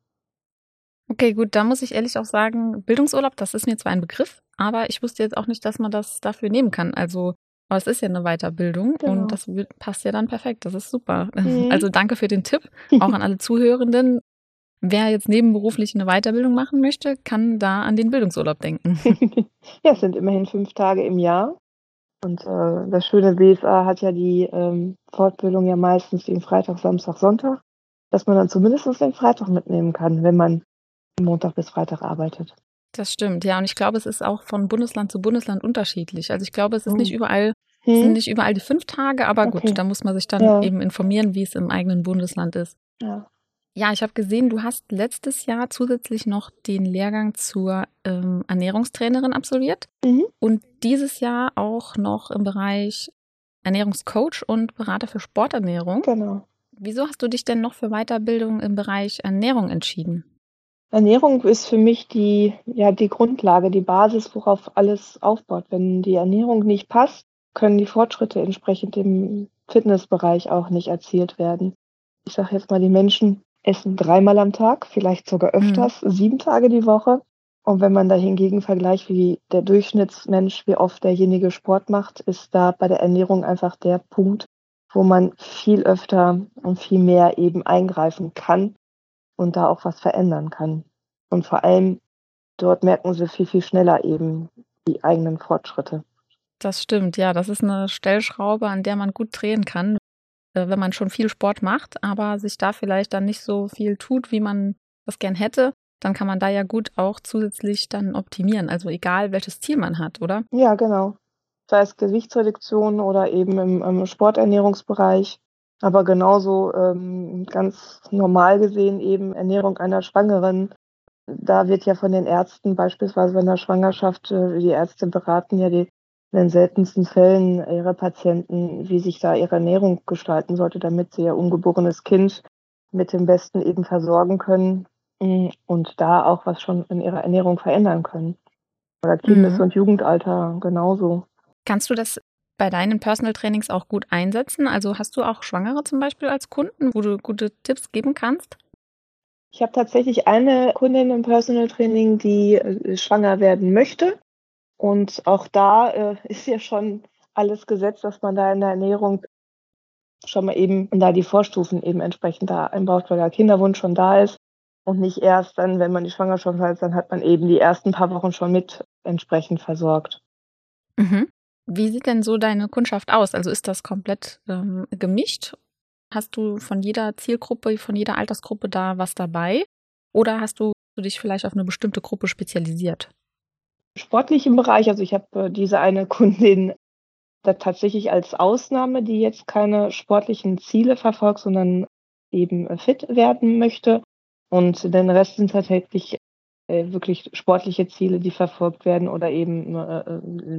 Okay, 1.10 1.34
gut, 1.34 1.50
da 1.56 1.64
muss 1.64 1.82
ich 1.82 1.94
ehrlich 1.94 2.18
auch 2.18 2.26
sagen, 2.26 2.84
Bildungsurlaub, 2.84 3.36
das 3.36 3.54
ist 3.54 3.68
mir 3.68 3.78
zwar 3.78 3.92
ein 3.92 4.02
Begriff, 4.02 4.42
aber 4.58 4.90
ich 4.90 5.04
wusste 5.04 5.24
jetzt 5.24 5.38
auch 5.38 5.48
nicht, 5.48 5.66
dass 5.66 5.80
man 5.80 5.92
das 5.92 6.22
dafür 6.22 6.50
nehmen 6.50 6.72
kann. 6.72 6.94
Also, 6.94 7.36
aber 7.70 7.78
es 7.78 7.88
ist 7.88 8.02
ja 8.02 8.08
eine 8.08 8.24
Weiterbildung 8.24 8.96
genau. 8.98 9.12
und 9.12 9.32
das 9.32 9.50
passt 9.80 10.06
ja 10.06 10.12
dann 10.12 10.28
perfekt. 10.28 10.66
Das 10.66 10.74
ist 10.74 10.90
super. 10.90 11.30
Mhm. 11.36 11.72
Also 11.72 11.90
danke 11.90 12.16
für 12.16 12.28
den 12.28 12.44
Tipp, 12.44 12.70
auch 13.00 13.12
an 13.12 13.22
alle 13.22 13.38
Zuhörenden. 13.38 14.22
Wer 14.86 15.08
jetzt 15.10 15.30
nebenberuflich 15.30 15.96
eine 15.96 16.06
Weiterbildung 16.06 16.54
machen 16.54 16.82
möchte, 16.82 17.16
kann 17.24 17.58
da 17.58 17.84
an 17.84 17.96
den 17.96 18.12
Bildungsurlaub 18.12 18.60
denken. 18.60 19.00
ja, 19.84 19.94
es 19.94 20.02
sind 20.02 20.18
immerhin 20.18 20.46
fünf 20.46 20.74
Tage 20.74 21.06
im 21.06 21.18
Jahr. 21.18 21.56
Und 22.22 22.42
äh, 22.42 22.90
das 22.90 23.06
schöne 23.06 23.36
BSA 23.36 23.86
hat 23.86 24.02
ja 24.02 24.12
die 24.12 24.44
ähm, 24.52 24.98
Fortbildung 25.14 25.68
ja 25.68 25.78
meistens 25.78 26.26
den 26.26 26.42
Freitag, 26.42 26.80
Samstag, 26.80 27.18
Sonntag, 27.18 27.62
dass 28.12 28.28
man 28.28 28.36
dann 28.36 28.50
zumindest 28.50 28.86
den 29.00 29.14
Freitag 29.14 29.48
mitnehmen 29.48 29.94
kann, 29.94 30.22
wenn 30.22 30.36
man 30.36 30.64
Montag 31.18 31.56
bis 31.56 31.70
Freitag 31.70 32.02
arbeitet. 32.02 32.54
Das 32.92 33.10
stimmt, 33.10 33.46
ja. 33.46 33.58
Und 33.58 33.64
ich 33.64 33.76
glaube, 33.76 33.98
es 33.98 34.06
ist 34.06 34.22
auch 34.22 34.44
von 34.44 34.68
Bundesland 34.68 35.14
zu 35.14 35.22
Bundesland 35.22 35.64
unterschiedlich. 35.64 36.30
Also 36.30 36.44
ich 36.44 36.52
glaube, 36.52 36.76
es 36.76 36.86
ist 36.86 36.94
oh. 36.94 36.98
nicht 36.98 37.14
überall, 37.14 37.54
hm. 37.84 38.02
sind 38.02 38.14
nicht 38.14 38.28
überall 38.28 38.54
die 38.54 38.60
fünf 38.60 38.84
Tage, 38.84 39.28
aber 39.28 39.48
okay. 39.48 39.68
gut, 39.68 39.78
da 39.78 39.86
muss 39.86 40.04
man 40.04 40.14
sich 40.14 40.28
dann 40.28 40.44
ja. 40.44 40.62
eben 40.62 40.82
informieren, 40.82 41.36
wie 41.36 41.44
es 41.44 41.56
im 41.56 41.72
eigenen 41.72 42.04
Bundesland 42.04 42.58
ist. 42.58 42.76
Ja. 43.02 43.28
Ja, 43.76 43.92
ich 43.92 44.04
habe 44.04 44.14
gesehen, 44.14 44.50
du 44.50 44.62
hast 44.62 44.92
letztes 44.92 45.48
Jahr 45.48 45.70
zusätzlich 45.72 46.28
noch 46.28 46.52
den 46.68 46.86
Lehrgang 46.86 47.34
zur 47.34 47.86
ähm, 48.04 48.44
Ernährungstrainerin 48.48 49.34
absolviert 49.34 49.90
mhm. 50.06 50.26
und 50.40 50.64
dieses 50.84 51.20
Jahr 51.20 51.52
auch 51.56 51.98
noch 51.98 52.30
im 52.30 52.44
Bereich 52.44 53.12
Ernährungscoach 53.64 54.44
und 54.46 54.76
Berater 54.76 55.08
für 55.08 55.20
Sporternährung. 55.20 56.04
Genau. 56.04 56.44
Wieso 56.72 57.08
hast 57.08 57.22
du 57.22 57.28
dich 57.28 57.46
denn 57.46 57.62
noch 57.62 57.74
für 57.74 57.90
Weiterbildung 57.90 58.60
im 58.60 58.76
Bereich 58.76 59.20
Ernährung 59.24 59.70
entschieden? 59.70 60.26
Ernährung 60.92 61.42
ist 61.42 61.66
für 61.66 61.78
mich 61.78 62.08
die, 62.08 62.54
ja, 62.66 62.92
die 62.92 63.10
Grundlage, 63.10 63.72
die 63.72 63.82
Basis, 63.82 64.36
worauf 64.36 64.78
alles 64.78 65.18
aufbaut. 65.24 65.66
Wenn 65.70 66.04
die 66.04 66.14
Ernährung 66.14 66.64
nicht 66.64 66.90
passt, 66.90 67.26
können 67.56 67.80
die 67.80 67.88
Fortschritte 67.88 68.40
entsprechend 68.40 68.98
im 68.98 69.50
Fitnessbereich 69.68 70.52
auch 70.52 70.70
nicht 70.70 70.90
erzielt 70.90 71.40
werden. 71.40 71.74
Ich 72.28 72.34
sage 72.34 72.50
jetzt 72.54 72.70
mal, 72.70 72.80
die 72.80 72.90
Menschen 72.90 73.42
essen 73.64 73.96
dreimal 73.96 74.38
am 74.38 74.54
Tag, 74.54 74.86
vielleicht 74.86 75.30
sogar 75.30 75.52
öfters, 75.52 76.02
mhm. 76.02 76.10
sieben 76.10 76.40
Tage 76.40 76.70
die 76.70 76.86
Woche. 76.86 77.22
Und 77.66 77.80
wenn 77.80 77.94
man 77.94 78.10
da 78.10 78.16
hingegen 78.16 78.62
vergleicht, 78.62 79.08
wie 79.08 79.40
der 79.52 79.62
Durchschnittsmensch, 79.62 80.68
wie 80.68 80.76
oft 80.76 81.04
derjenige 81.04 81.50
Sport 81.50 81.90
macht, 81.90 82.20
ist 82.20 82.54
da 82.54 82.72
bei 82.72 82.90
der 82.90 83.00
Ernährung 83.00 83.46
einfach 83.46 83.78
der 83.78 84.00
Punkt, 84.10 84.48
wo 84.92 85.04
man 85.04 85.32
viel 85.38 85.84
öfter 85.84 86.42
und 86.62 86.80
viel 86.80 87.00
mehr 87.00 87.38
eben 87.38 87.66
eingreifen 87.66 88.34
kann 88.34 88.76
und 89.38 89.56
da 89.56 89.68
auch 89.68 89.86
was 89.86 90.00
verändern 90.02 90.50
kann. 90.50 90.84
Und 91.30 91.46
vor 91.48 91.64
allem 91.64 92.02
dort 92.58 92.84
merken 92.84 93.14
sie 93.14 93.28
viel, 93.28 93.46
viel 93.46 93.62
schneller 93.62 94.04
eben 94.04 94.50
die 94.88 95.04
eigenen 95.04 95.40
Fortschritte. 95.40 96.04
Das 96.60 96.82
stimmt, 96.82 97.18
ja. 97.18 97.34
Das 97.34 97.50
ist 97.50 97.64
eine 97.64 97.88
Stellschraube, 97.90 98.68
an 98.68 98.84
der 98.84 98.96
man 98.96 99.14
gut 99.14 99.30
drehen 99.32 99.66
kann, 99.66 99.98
wenn 100.54 100.80
man 100.80 100.94
schon 100.94 101.10
viel 101.10 101.30
Sport 101.30 101.62
macht, 101.62 102.04
aber 102.04 102.40
sich 102.40 102.58
da 102.58 102.74
vielleicht 102.74 103.14
dann 103.14 103.26
nicht 103.26 103.42
so 103.42 103.68
viel 103.68 103.98
tut, 103.98 104.32
wie 104.32 104.40
man 104.40 104.76
das 105.06 105.20
gern 105.20 105.36
hätte. 105.36 105.74
Dann 106.00 106.14
kann 106.14 106.28
man 106.28 106.40
da 106.40 106.50
ja 106.50 106.64
gut 106.64 106.92
auch 106.96 107.20
zusätzlich 107.20 107.90
dann 107.90 108.16
optimieren. 108.16 108.70
Also 108.70 108.90
egal, 108.90 109.32
welches 109.32 109.60
Ziel 109.60 109.78
man 109.78 110.00
hat, 110.00 110.22
oder? 110.22 110.44
Ja, 110.52 110.76
genau. 110.76 111.16
Sei 111.70 111.82
es 111.82 111.96
Gewichtsreduktion 111.96 113.00
oder 113.00 113.32
eben 113.32 113.58
im, 113.58 113.82
im 113.82 114.06
Sporternährungsbereich 114.06 115.40
aber 115.84 116.06
genauso 116.06 116.74
ähm, 116.74 117.46
ganz 117.46 118.00
normal 118.10 118.58
gesehen 118.58 119.02
eben 119.02 119.34
Ernährung 119.34 119.78
einer 119.80 120.02
Schwangeren. 120.02 120.74
Da 121.28 121.68
wird 121.68 121.84
ja 121.86 121.94
von 121.94 122.14
den 122.14 122.26
Ärzten 122.26 122.78
beispielsweise 122.78 123.34
bei 123.34 123.42
der 123.42 123.58
Schwangerschaft, 123.58 124.32
äh, 124.32 124.60
die 124.60 124.70
Ärzte 124.70 125.08
beraten 125.08 125.58
ja 125.58 125.70
die, 125.70 125.90
in 126.34 126.40
den 126.40 126.50
seltensten 126.50 127.06
Fällen 127.06 127.60
ihre 127.70 127.94
Patienten, 127.94 128.90
wie 128.90 129.00
sich 129.00 129.20
da 129.20 129.36
ihre 129.36 129.56
Ernährung 129.56 130.02
gestalten 130.08 130.56
sollte, 130.56 130.80
damit 130.80 131.14
sie 131.14 131.24
ihr 131.24 131.38
ungeborenes 131.38 132.04
Kind 132.04 132.42
mit 132.92 133.14
dem 133.14 133.28
Besten 133.28 133.62
eben 133.62 133.86
versorgen 133.86 134.40
können 134.40 134.88
mm, 135.22 135.50
und 135.68 135.94
da 135.98 136.26
auch 136.26 136.46
was 136.48 136.60
schon 136.60 136.86
in 136.90 137.02
ihrer 137.02 137.22
Ernährung 137.22 137.60
verändern 137.60 138.02
können. 138.02 138.36
Oder 139.04 139.18
Kindes- 139.18 139.56
mhm. 139.56 139.62
und 139.62 139.74
Jugendalter 139.76 140.58
genauso. 140.60 141.26
Kannst 141.66 141.90
du 141.92 141.94
das 141.94 142.20
bei 142.58 142.72
deinen 142.72 143.00
Personal 143.00 143.34
Trainings 143.34 143.70
auch 143.70 143.88
gut 143.88 144.06
einsetzen? 144.10 144.68
Also 144.68 144.98
hast 144.98 145.16
du 145.18 145.24
auch 145.24 145.44
Schwangere 145.44 145.84
zum 145.84 146.00
Beispiel 146.00 146.30
als 146.30 146.50
Kunden, 146.50 146.96
wo 146.96 147.02
du 147.02 147.18
gute 147.18 147.52
Tipps 147.62 147.92
geben 147.92 148.16
kannst? 148.16 148.58
Ich 149.52 149.62
habe 149.62 149.72
tatsächlich 149.72 150.28
eine 150.28 150.72
Kundin 150.74 151.12
im 151.12 151.22
Personal 151.22 151.68
Training, 151.68 152.18
die 152.18 152.56
äh, 152.56 152.98
schwanger 152.98 153.40
werden 153.40 153.72
möchte. 153.72 154.18
Und 154.78 155.22
auch 155.26 155.48
da 155.48 155.90
äh, 155.90 156.16
ist 156.26 156.48
ja 156.48 156.60
schon 156.60 157.04
alles 157.34 157.66
gesetzt, 157.66 158.04
dass 158.04 158.22
man 158.22 158.36
da 158.36 158.52
in 158.52 158.60
der 158.60 158.70
Ernährung 158.70 159.24
schon 160.26 160.46
mal 160.46 160.58
eben 160.58 160.90
da 160.92 161.12
die 161.12 161.24
Vorstufen 161.24 161.84
eben 161.84 162.00
entsprechend 162.00 162.50
da 162.50 162.68
einbaut, 162.68 163.10
weil 163.10 163.18
der 163.18 163.30
Kinderwunsch 163.30 163.80
schon 163.80 163.96
da 163.96 164.22
ist. 164.22 164.38
Und 164.86 165.00
nicht 165.00 165.20
erst 165.20 165.58
dann, 165.58 165.80
wenn 165.80 165.94
man 165.94 166.04
die 166.04 166.12
Schwangerschaft 166.12 166.60
hat, 166.60 166.82
dann 166.82 166.94
hat 166.94 167.10
man 167.10 167.22
eben 167.22 167.48
die 167.48 167.60
ersten 167.60 167.92
paar 167.92 168.10
Wochen 168.10 168.34
schon 168.34 168.52
mit 168.52 168.84
entsprechend 169.04 169.62
versorgt. 169.62 170.20
Mhm. 170.98 171.30
Wie 171.66 171.90
sieht 171.90 172.06
denn 172.06 172.24
so 172.24 172.38
deine 172.38 172.68
Kundschaft 172.68 173.12
aus? 173.12 173.34
Also 173.34 173.50
ist 173.50 173.68
das 173.68 173.84
komplett 173.84 174.42
ähm, 174.50 174.86
gemischt? 174.92 175.56
Hast 176.14 176.36
du 176.36 176.58
von 176.58 176.82
jeder 176.82 177.16
Zielgruppe, 177.16 177.78
von 177.78 177.96
jeder 177.96 178.18
Altersgruppe 178.18 178.68
da 178.68 178.98
was 178.98 179.16
dabei? 179.16 179.64
Oder 180.14 180.42
hast 180.42 180.60
du 180.60 180.74
dich 180.98 181.20
vielleicht 181.20 181.46
auf 181.46 181.54
eine 181.54 181.64
bestimmte 181.64 182.02
Gruppe 182.02 182.28
spezialisiert? 182.28 183.10
Sportlich 183.96 184.48
im 184.48 184.56
Bereich, 184.56 184.90
also 184.90 185.04
ich 185.04 185.14
habe 185.14 185.46
äh, 185.46 185.52
diese 185.52 185.80
eine 185.80 186.06
Kundin 186.08 186.74
da 187.44 187.54
tatsächlich 187.54 188.12
als 188.12 188.34
Ausnahme, 188.34 189.04
die 189.04 189.20
jetzt 189.20 189.48
keine 189.48 189.92
sportlichen 189.92 190.58
Ziele 190.58 190.96
verfolgt, 190.96 191.40
sondern 191.40 191.86
eben 192.32 192.68
äh, 192.68 192.78
fit 192.78 193.06
werden 193.10 193.60
möchte. 193.60 194.02
Und 194.50 194.94
den 194.94 195.10
Rest 195.10 195.36
sind 195.36 195.52
tatsächlich 195.52 196.18
äh, 196.68 196.92
wirklich 196.92 197.30
sportliche 197.34 197.88
Ziele, 197.88 198.20
die 198.20 198.32
verfolgt 198.32 198.86
werden 198.86 199.08
oder 199.10 199.30
eben 199.30 199.74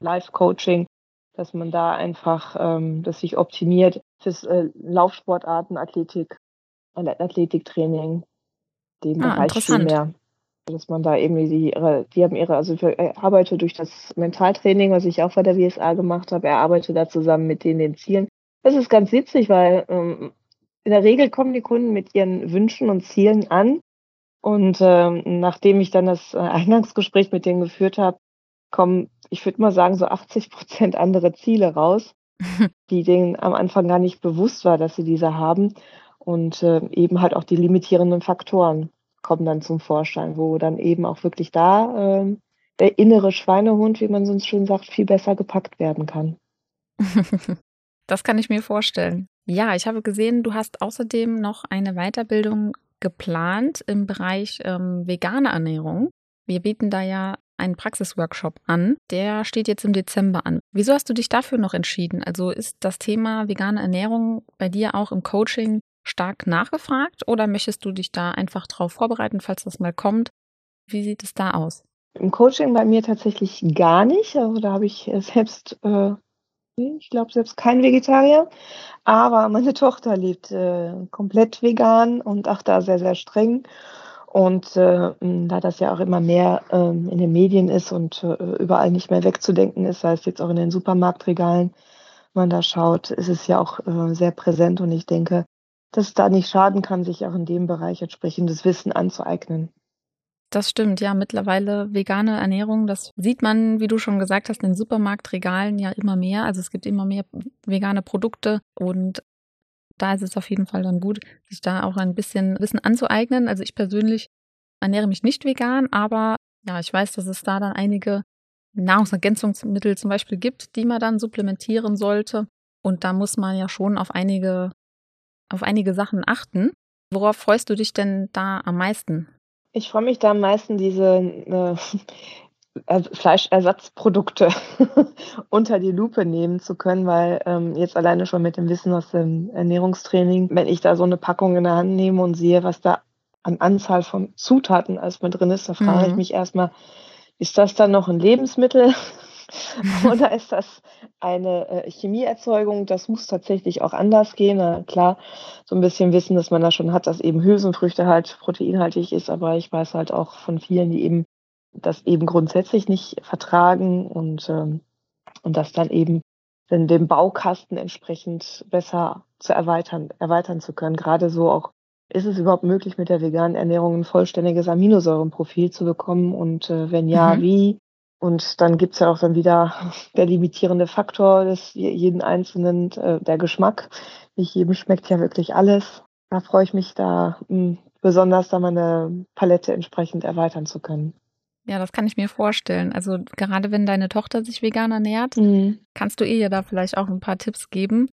Live-Coaching, 0.03 0.87
dass 1.35 1.55
man 1.55 1.71
da 1.71 1.95
einfach 1.95 2.57
ähm, 2.59 3.03
das 3.03 3.21
sich 3.21 3.39
optimiert 3.39 4.03
fürs 4.21 4.47
Laufsportarten, 4.75 5.77
Athletik, 5.77 6.39
Athletiktraining, 6.95 8.25
den 9.05 9.23
ah, 9.23 9.35
Bereich 9.35 9.53
viel 9.53 9.85
mehr 9.85 10.13
dass 10.67 10.89
man 10.89 11.03
da 11.03 11.17
irgendwie 11.17 11.49
die, 11.49 11.71
ihre, 11.71 12.07
die 12.15 12.25
haben 12.25 12.37
ihre, 12.37 12.57
also 12.57 12.75
ich 12.75 12.85
arbeite 13.19 13.59
durch 13.59 13.75
das 13.75 14.13
Mentaltraining, 14.17 14.91
was 14.91 15.05
ich 15.05 15.23
auch 15.23 15.35
bei 15.35 15.43
der 15.43 15.57
WSA 15.57 15.95
gemacht 15.95 16.33
habe, 16.33 16.49
er 16.49 16.59
arbeitet 16.59 16.97
da 16.97 17.09
zusammen 17.09 17.47
mit 17.47 17.65
denen 17.65 17.79
den 17.79 17.97
Zielen. 17.97 18.29
Das 18.63 18.75
ist 18.75 18.89
ganz 18.89 19.13
witzig, 19.13 19.49
weil 19.49 19.85
ähm, 19.89 20.33
in 20.85 20.91
der 20.91 21.05
Regel 21.05 21.29
kommen 21.31 21.53
die 21.53 21.61
Kunden 21.61 21.93
mit 21.93 22.15
ihren 22.15 22.53
Wünschen 22.53 22.89
und 22.89 23.03
Zielen 23.03 23.51
an. 23.51 23.81
Und 24.41 24.79
ähm, 24.81 25.23
nachdem 25.41 25.81
ich 25.81 25.91
dann 25.91 26.07
das 26.07 26.35
äh, 26.35 26.39
Eingangsgespräch 26.39 27.31
mit 27.31 27.45
denen 27.45 27.61
geführt 27.61 27.99
habe, 27.99 28.19
kommen, 28.71 29.11
ich 29.31 29.45
würde 29.45 29.61
mal 29.61 29.73
sagen, 29.73 29.97
so 29.97 30.07
80 30.07 30.51
Prozent 30.51 30.97
andere 30.97 31.33
Ziele 31.33 31.75
raus, 31.75 32.15
die 32.91 33.03
denen 33.03 33.37
am 33.39 33.53
Anfang 33.53 33.87
gar 33.87 33.99
nicht 33.99 34.21
bewusst 34.23 34.65
war, 34.65 34.79
dass 34.79 34.97
sie 34.97 35.05
diese 35.05 35.35
haben. 35.35 35.75
Und 36.19 36.63
äh, 36.63 36.81
eben 36.93 37.21
halt 37.21 37.37
auch 37.37 37.45
die 37.45 37.57
limitierenden 37.57 38.23
Faktoren 38.23 38.89
kommen 39.25 39.45
dann 39.45 39.63
zum 39.63 39.81
Vorschein, 39.81 40.37
wo 40.37 40.59
dann 40.59 40.79
eben 40.79 41.05
auch 41.05 41.25
wirklich 41.25 41.51
da 41.51 42.23
äh, 42.23 42.37
der 42.79 42.99
innere 42.99 43.33
Schweinehund, 43.33 44.01
wie 44.01 44.09
man 44.09 44.27
sonst 44.27 44.47
schön 44.47 44.67
sagt, 44.67 44.87
viel 44.87 45.07
besser 45.07 45.35
gepackt 45.35 45.81
werden 45.81 46.07
kann. 46.07 46.37
das 48.07 48.23
kann 48.23 48.39
ich 48.39 48.49
mir 48.49 48.63
vorstellen. 48.63 49.27
Ja, 49.47 49.75
ich 49.75 49.87
habe 49.87 50.03
gesehen, 50.03 50.43
du 50.43 50.55
hast 50.55 50.81
außerdem 50.81 51.41
noch 51.41 51.65
eine 51.69 51.95
Weiterbildung 51.95 52.77
geplant 53.01 53.83
im 53.87 54.07
Bereich 54.07 54.61
ähm, 54.65 55.07
vegane 55.07 55.49
Ernährung. 55.49 56.11
Wir 56.47 56.61
bieten 56.61 56.91
da 56.91 57.03
ja 57.03 57.37
einen 57.57 57.77
Praxisworkshop 57.77 58.61
an. 58.67 58.97
Der 59.11 59.45
steht 59.45 59.69
jetzt 59.69 59.85
im 59.85 59.93
Dezember 59.93 60.47
an. 60.47 60.61
Wieso 60.73 60.93
hast 60.93 61.09
du 61.09 61.15
dich 61.15 61.29
dafür 61.29 61.59
noch 61.59 61.75
entschieden? 61.75 62.23
Also 62.23 62.51
ist 62.51 62.77
das 62.81 62.99
Thema 62.99 63.49
vegane 63.49 63.81
Ernährung 63.81 64.43
bei 64.59 64.69
dir 64.69 64.95
auch 64.95 65.13
im 65.13 65.23
Coaching 65.23 65.81
stark 66.05 66.47
nachgefragt 66.47 67.27
oder 67.27 67.47
möchtest 67.47 67.85
du 67.85 67.93
dich 67.93 68.13
da 68.13 68.31
einfach 68.31 68.67
drauf 68.67 68.93
vorbereiten, 68.93 69.41
falls 69.41 69.65
das 69.65 69.81
mal 69.81 69.93
kommt? 69.93 70.31
Wie 70.87 71.03
sieht 71.03 71.23
es 71.23 71.35
da 71.35 71.53
aus? 71.53 71.83
Im 72.15 72.31
Coaching 72.31 72.73
bei 72.75 72.85
mir 72.85 73.03
tatsächlich 73.03 73.65
gar 73.75 74.05
nicht. 74.05 74.37
Also 74.37 74.61
da 74.61 74.73
habe 74.73 74.87
ich 74.87 75.11
selbst, 75.19 75.79
äh, 75.83 76.13
ich 76.77 77.11
glaube 77.11 77.33
selbst 77.33 77.57
kein 77.57 77.83
Vegetarier, 77.83 78.49
aber 79.05 79.49
meine 79.49 79.75
Tochter 79.75 80.17
lebt 80.17 80.53
äh, 80.53 80.93
komplett 81.11 81.63
vegan 81.63 82.21
und 82.21 82.49
auch 82.49 82.63
da 82.63 82.81
sehr, 82.81 82.99
sehr 82.99 83.15
streng. 83.15 83.67
Und 84.27 84.77
äh, 84.77 85.13
da 85.21 85.61
das 85.61 85.79
ja 85.79 85.95
auch 85.95 86.01
immer 86.01 86.21
mehr 86.21 86.63
äh, 86.71 86.77
in 86.77 87.19
den 87.19 87.31
Medien 87.31 87.69
ist 87.69 87.93
und 87.93 88.25
äh, 88.25 88.35
überall 88.59 88.91
nicht 88.91 89.09
mehr 89.09 89.23
wegzudenken 89.23 89.87
ist, 89.87 90.01
sei 90.01 90.13
es 90.13 90.25
jetzt 90.25 90.43
auch 90.43 90.51
in 90.51 90.57
den 90.57 90.73
Supermarktregalen, 90.73 91.73
man 92.35 92.51
da 92.51 92.61
schaut, 92.63 93.11
ist 93.13 93.29
es 93.29 93.47
ja 93.47 93.61
auch 93.61 93.79
äh, 93.87 94.13
sehr 94.15 94.33
präsent. 94.33 94.81
Und 94.81 94.91
ich 94.91 95.07
denke, 95.07 95.47
dass 95.95 96.09
es 96.09 96.15
da 96.15 96.29
nicht 96.29 96.49
schaden 96.49 96.83
kann, 96.83 97.05
sich 97.05 97.25
auch 97.25 97.35
in 97.35 97.47
dem 97.47 97.67
Bereich 97.67 98.03
entsprechendes 98.03 98.65
Wissen 98.65 98.93
anzueignen. 98.93 99.71
Das 100.51 100.71
stimmt, 100.71 101.01
ja. 101.01 101.15
Mittlerweile 101.15 101.93
vegane 101.93 102.39
Ernährung, 102.39 102.87
das 102.87 103.11
sieht 103.17 103.43
man, 103.43 103.81
wie 103.81 103.87
du 103.87 103.99
schon 103.99 104.19
gesagt 104.19 104.49
hast, 104.49 104.63
in 104.63 104.75
Supermarktregalen 104.75 105.79
ja 105.79 105.91
immer 105.91 106.17
mehr. 106.17 106.45
Also 106.45 106.61
es 106.61 106.71
gibt 106.71 106.87
immer 106.87 107.05
mehr 107.05 107.25
vegane 107.67 108.03
Produkte 108.03 108.61
und 108.79 109.23
da 109.97 110.15
ist 110.15 110.23
es 110.23 110.37
auf 110.37 110.51
jeden 110.51 110.67
Fall 110.67 110.83
dann 110.83 111.01
gut, 111.01 111.21
sich 111.49 111.61
da 111.61 111.85
auch 111.85 111.97
ein 111.97 112.15
bisschen 112.15 112.59
Wissen 112.59 112.81
anzueignen. 112.81 113.49
Also 113.49 113.63
ich 113.63 113.75
persönlich 113.75 114.29
ernähre 114.81 115.07
mich 115.07 115.23
nicht 115.23 115.45
vegan, 115.45 115.89
aber 115.93 116.37
ja, 116.67 116.81
ich 116.81 116.93
weiß, 116.93 117.13
dass 117.13 117.27
es 117.27 117.43
da 117.43 117.61
dann 117.61 117.73
einige 117.73 118.23
Nahrungsergänzungsmittel 118.75 119.97
zum 119.97 120.11
Beispiel 120.11 120.39
gibt, 120.39 120.75
die 120.75 120.85
man 120.85 120.99
dann 120.99 121.21
supplementieren 121.21 121.97
sollte. 121.97 122.49
Und 122.83 123.05
da 123.05 123.13
muss 123.13 123.37
man 123.37 123.57
ja 123.57 123.69
schon 123.69 123.97
auf 123.97 124.11
einige 124.11 124.73
auf 125.49 125.63
einige 125.63 125.95
Sachen 125.95 126.23
achten. 126.27 126.73
Worauf 127.11 127.37
freust 127.37 127.71
du 127.71 127.75
dich 127.75 127.93
denn 127.93 128.29
da 128.33 128.61
am 128.65 128.77
meisten? 128.77 129.29
Ich 129.73 129.91
freue 129.91 130.03
mich 130.03 130.19
da 130.19 130.31
am 130.31 130.41
meisten, 130.41 130.79
diese 130.79 131.17
äh, 131.17 131.75
Fleischersatzprodukte 133.13 134.49
unter 135.49 135.79
die 135.79 135.93
Lupe 135.93 136.25
nehmen 136.25 136.61
zu 136.61 136.75
können, 136.75 137.07
weil 137.07 137.41
ähm, 137.47 137.77
jetzt 137.77 137.97
alleine 137.97 138.27
schon 138.27 138.43
mit 138.43 138.57
dem 138.57 138.69
Wissen 138.69 138.93
aus 138.93 139.11
dem 139.11 139.51
Ernährungstraining, 139.51 140.49
wenn 140.51 140.67
ich 140.67 140.81
da 140.81 140.97
so 140.97 141.05
eine 141.05 141.17
Packung 141.17 141.57
in 141.57 141.65
der 141.65 141.77
Hand 141.77 141.91
nehme 141.91 142.23
und 142.23 142.35
sehe, 142.35 142.65
was 142.65 142.81
da 142.81 143.03
an 143.43 143.59
Anzahl 143.61 144.03
von 144.03 144.33
Zutaten 144.37 144.99
mit 145.21 145.39
drin 145.39 145.51
ist, 145.51 145.69
da 145.69 145.75
frage 145.75 146.05
mhm. 146.05 146.11
ich 146.11 146.17
mich 146.17 146.35
erstmal, 146.35 146.73
ist 147.39 147.59
das 147.59 147.75
dann 147.75 147.91
noch 147.91 148.09
ein 148.09 148.19
Lebensmittel 148.19 148.95
Oder 150.11 150.33
ist 150.33 150.53
das 150.53 150.83
eine 151.21 151.69
äh, 151.69 151.91
Chemieerzeugung? 151.91 152.87
Das 152.87 153.09
muss 153.09 153.27
tatsächlich 153.27 153.83
auch 153.83 153.93
anders 153.93 154.35
gehen. 154.35 154.59
Na, 154.59 154.83
klar, 154.83 155.19
so 155.65 155.75
ein 155.75 155.81
bisschen 155.81 156.13
wissen, 156.13 156.37
dass 156.37 156.51
man 156.51 156.63
da 156.63 156.71
schon 156.71 156.93
hat, 156.93 157.07
dass 157.07 157.21
eben 157.21 157.43
Hülsenfrüchte 157.43 158.07
halt 158.07 158.39
proteinhaltig 158.41 159.13
ist, 159.13 159.31
aber 159.31 159.57
ich 159.57 159.71
weiß 159.71 159.95
halt 159.95 160.13
auch 160.13 160.35
von 160.39 160.59
vielen, 160.59 160.91
die 160.91 161.03
eben 161.03 161.27
das 161.73 162.03
eben 162.07 162.27
grundsätzlich 162.27 162.89
nicht 162.89 163.17
vertragen 163.23 164.07
und, 164.07 164.49
ähm, 164.49 164.81
und 165.43 165.57
das 165.57 165.73
dann 165.73 165.91
eben 165.91 166.23
den, 166.71 166.87
den 166.87 167.09
Baukasten 167.09 167.77
entsprechend 167.77 168.65
besser 168.71 169.25
zu 169.39 169.53
erweitern, 169.53 170.09
erweitern 170.19 170.61
zu 170.61 170.73
können. 170.73 170.97
Gerade 170.97 171.31
so 171.31 171.51
auch 171.51 171.73
ist 172.09 172.27
es 172.27 172.39
überhaupt 172.39 172.65
möglich, 172.65 172.99
mit 172.99 173.09
der 173.09 173.21
veganen 173.21 173.57
Ernährung 173.57 173.99
ein 173.99 174.05
vollständiges 174.05 174.69
Aminosäurenprofil 174.69 175.71
zu 175.71 175.85
bekommen? 175.85 176.35
Und 176.35 176.71
äh, 176.71 176.91
wenn 176.91 177.09
ja, 177.09 177.35
mhm. 177.35 177.43
wie? 177.43 177.79
Und 178.19 178.61
dann 178.61 178.79
gibt's 178.79 179.01
ja 179.01 179.09
auch 179.09 179.19
dann 179.19 179.35
wieder 179.35 179.93
der 180.17 180.27
limitierende 180.27 180.87
Faktor 180.87 181.45
des 181.45 181.75
jeden 181.75 182.23
Einzelnen, 182.23 182.91
äh, 182.93 183.21
der 183.21 183.39
Geschmack. 183.39 183.91
Nicht 184.37 184.55
jedem 184.55 184.75
schmeckt 184.75 185.09
ja 185.11 185.19
wirklich 185.19 185.55
alles. 185.55 186.03
Da 186.31 186.41
freue 186.41 186.65
ich 186.65 186.75
mich 186.75 186.95
da 186.95 187.37
mh, 187.49 187.49
hm, 187.49 187.79
besonders, 188.01 188.49
da 188.49 188.59
meine 188.59 189.27
Palette 189.35 189.73
entsprechend 189.73 190.25
erweitern 190.25 190.67
zu 190.67 190.81
können. 190.81 191.15
Ja, 191.67 191.79
das 191.79 191.93
kann 191.93 192.07
ich 192.07 192.17
mir 192.17 192.29
vorstellen. 192.29 192.93
Also 192.93 193.19
gerade 193.37 193.71
wenn 193.71 193.87
deine 193.87 194.09
Tochter 194.09 194.45
sich 194.45 194.61
vegan 194.61 194.93
ernährt, 194.93 195.37
mhm. 195.37 195.79
kannst 195.95 196.21
du 196.21 196.25
ihr 196.25 196.37
ja 196.37 196.49
da 196.49 196.63
vielleicht 196.63 196.99
auch 196.99 197.09
ein 197.09 197.21
paar 197.21 197.39
Tipps 197.39 197.71
geben. 197.71 198.09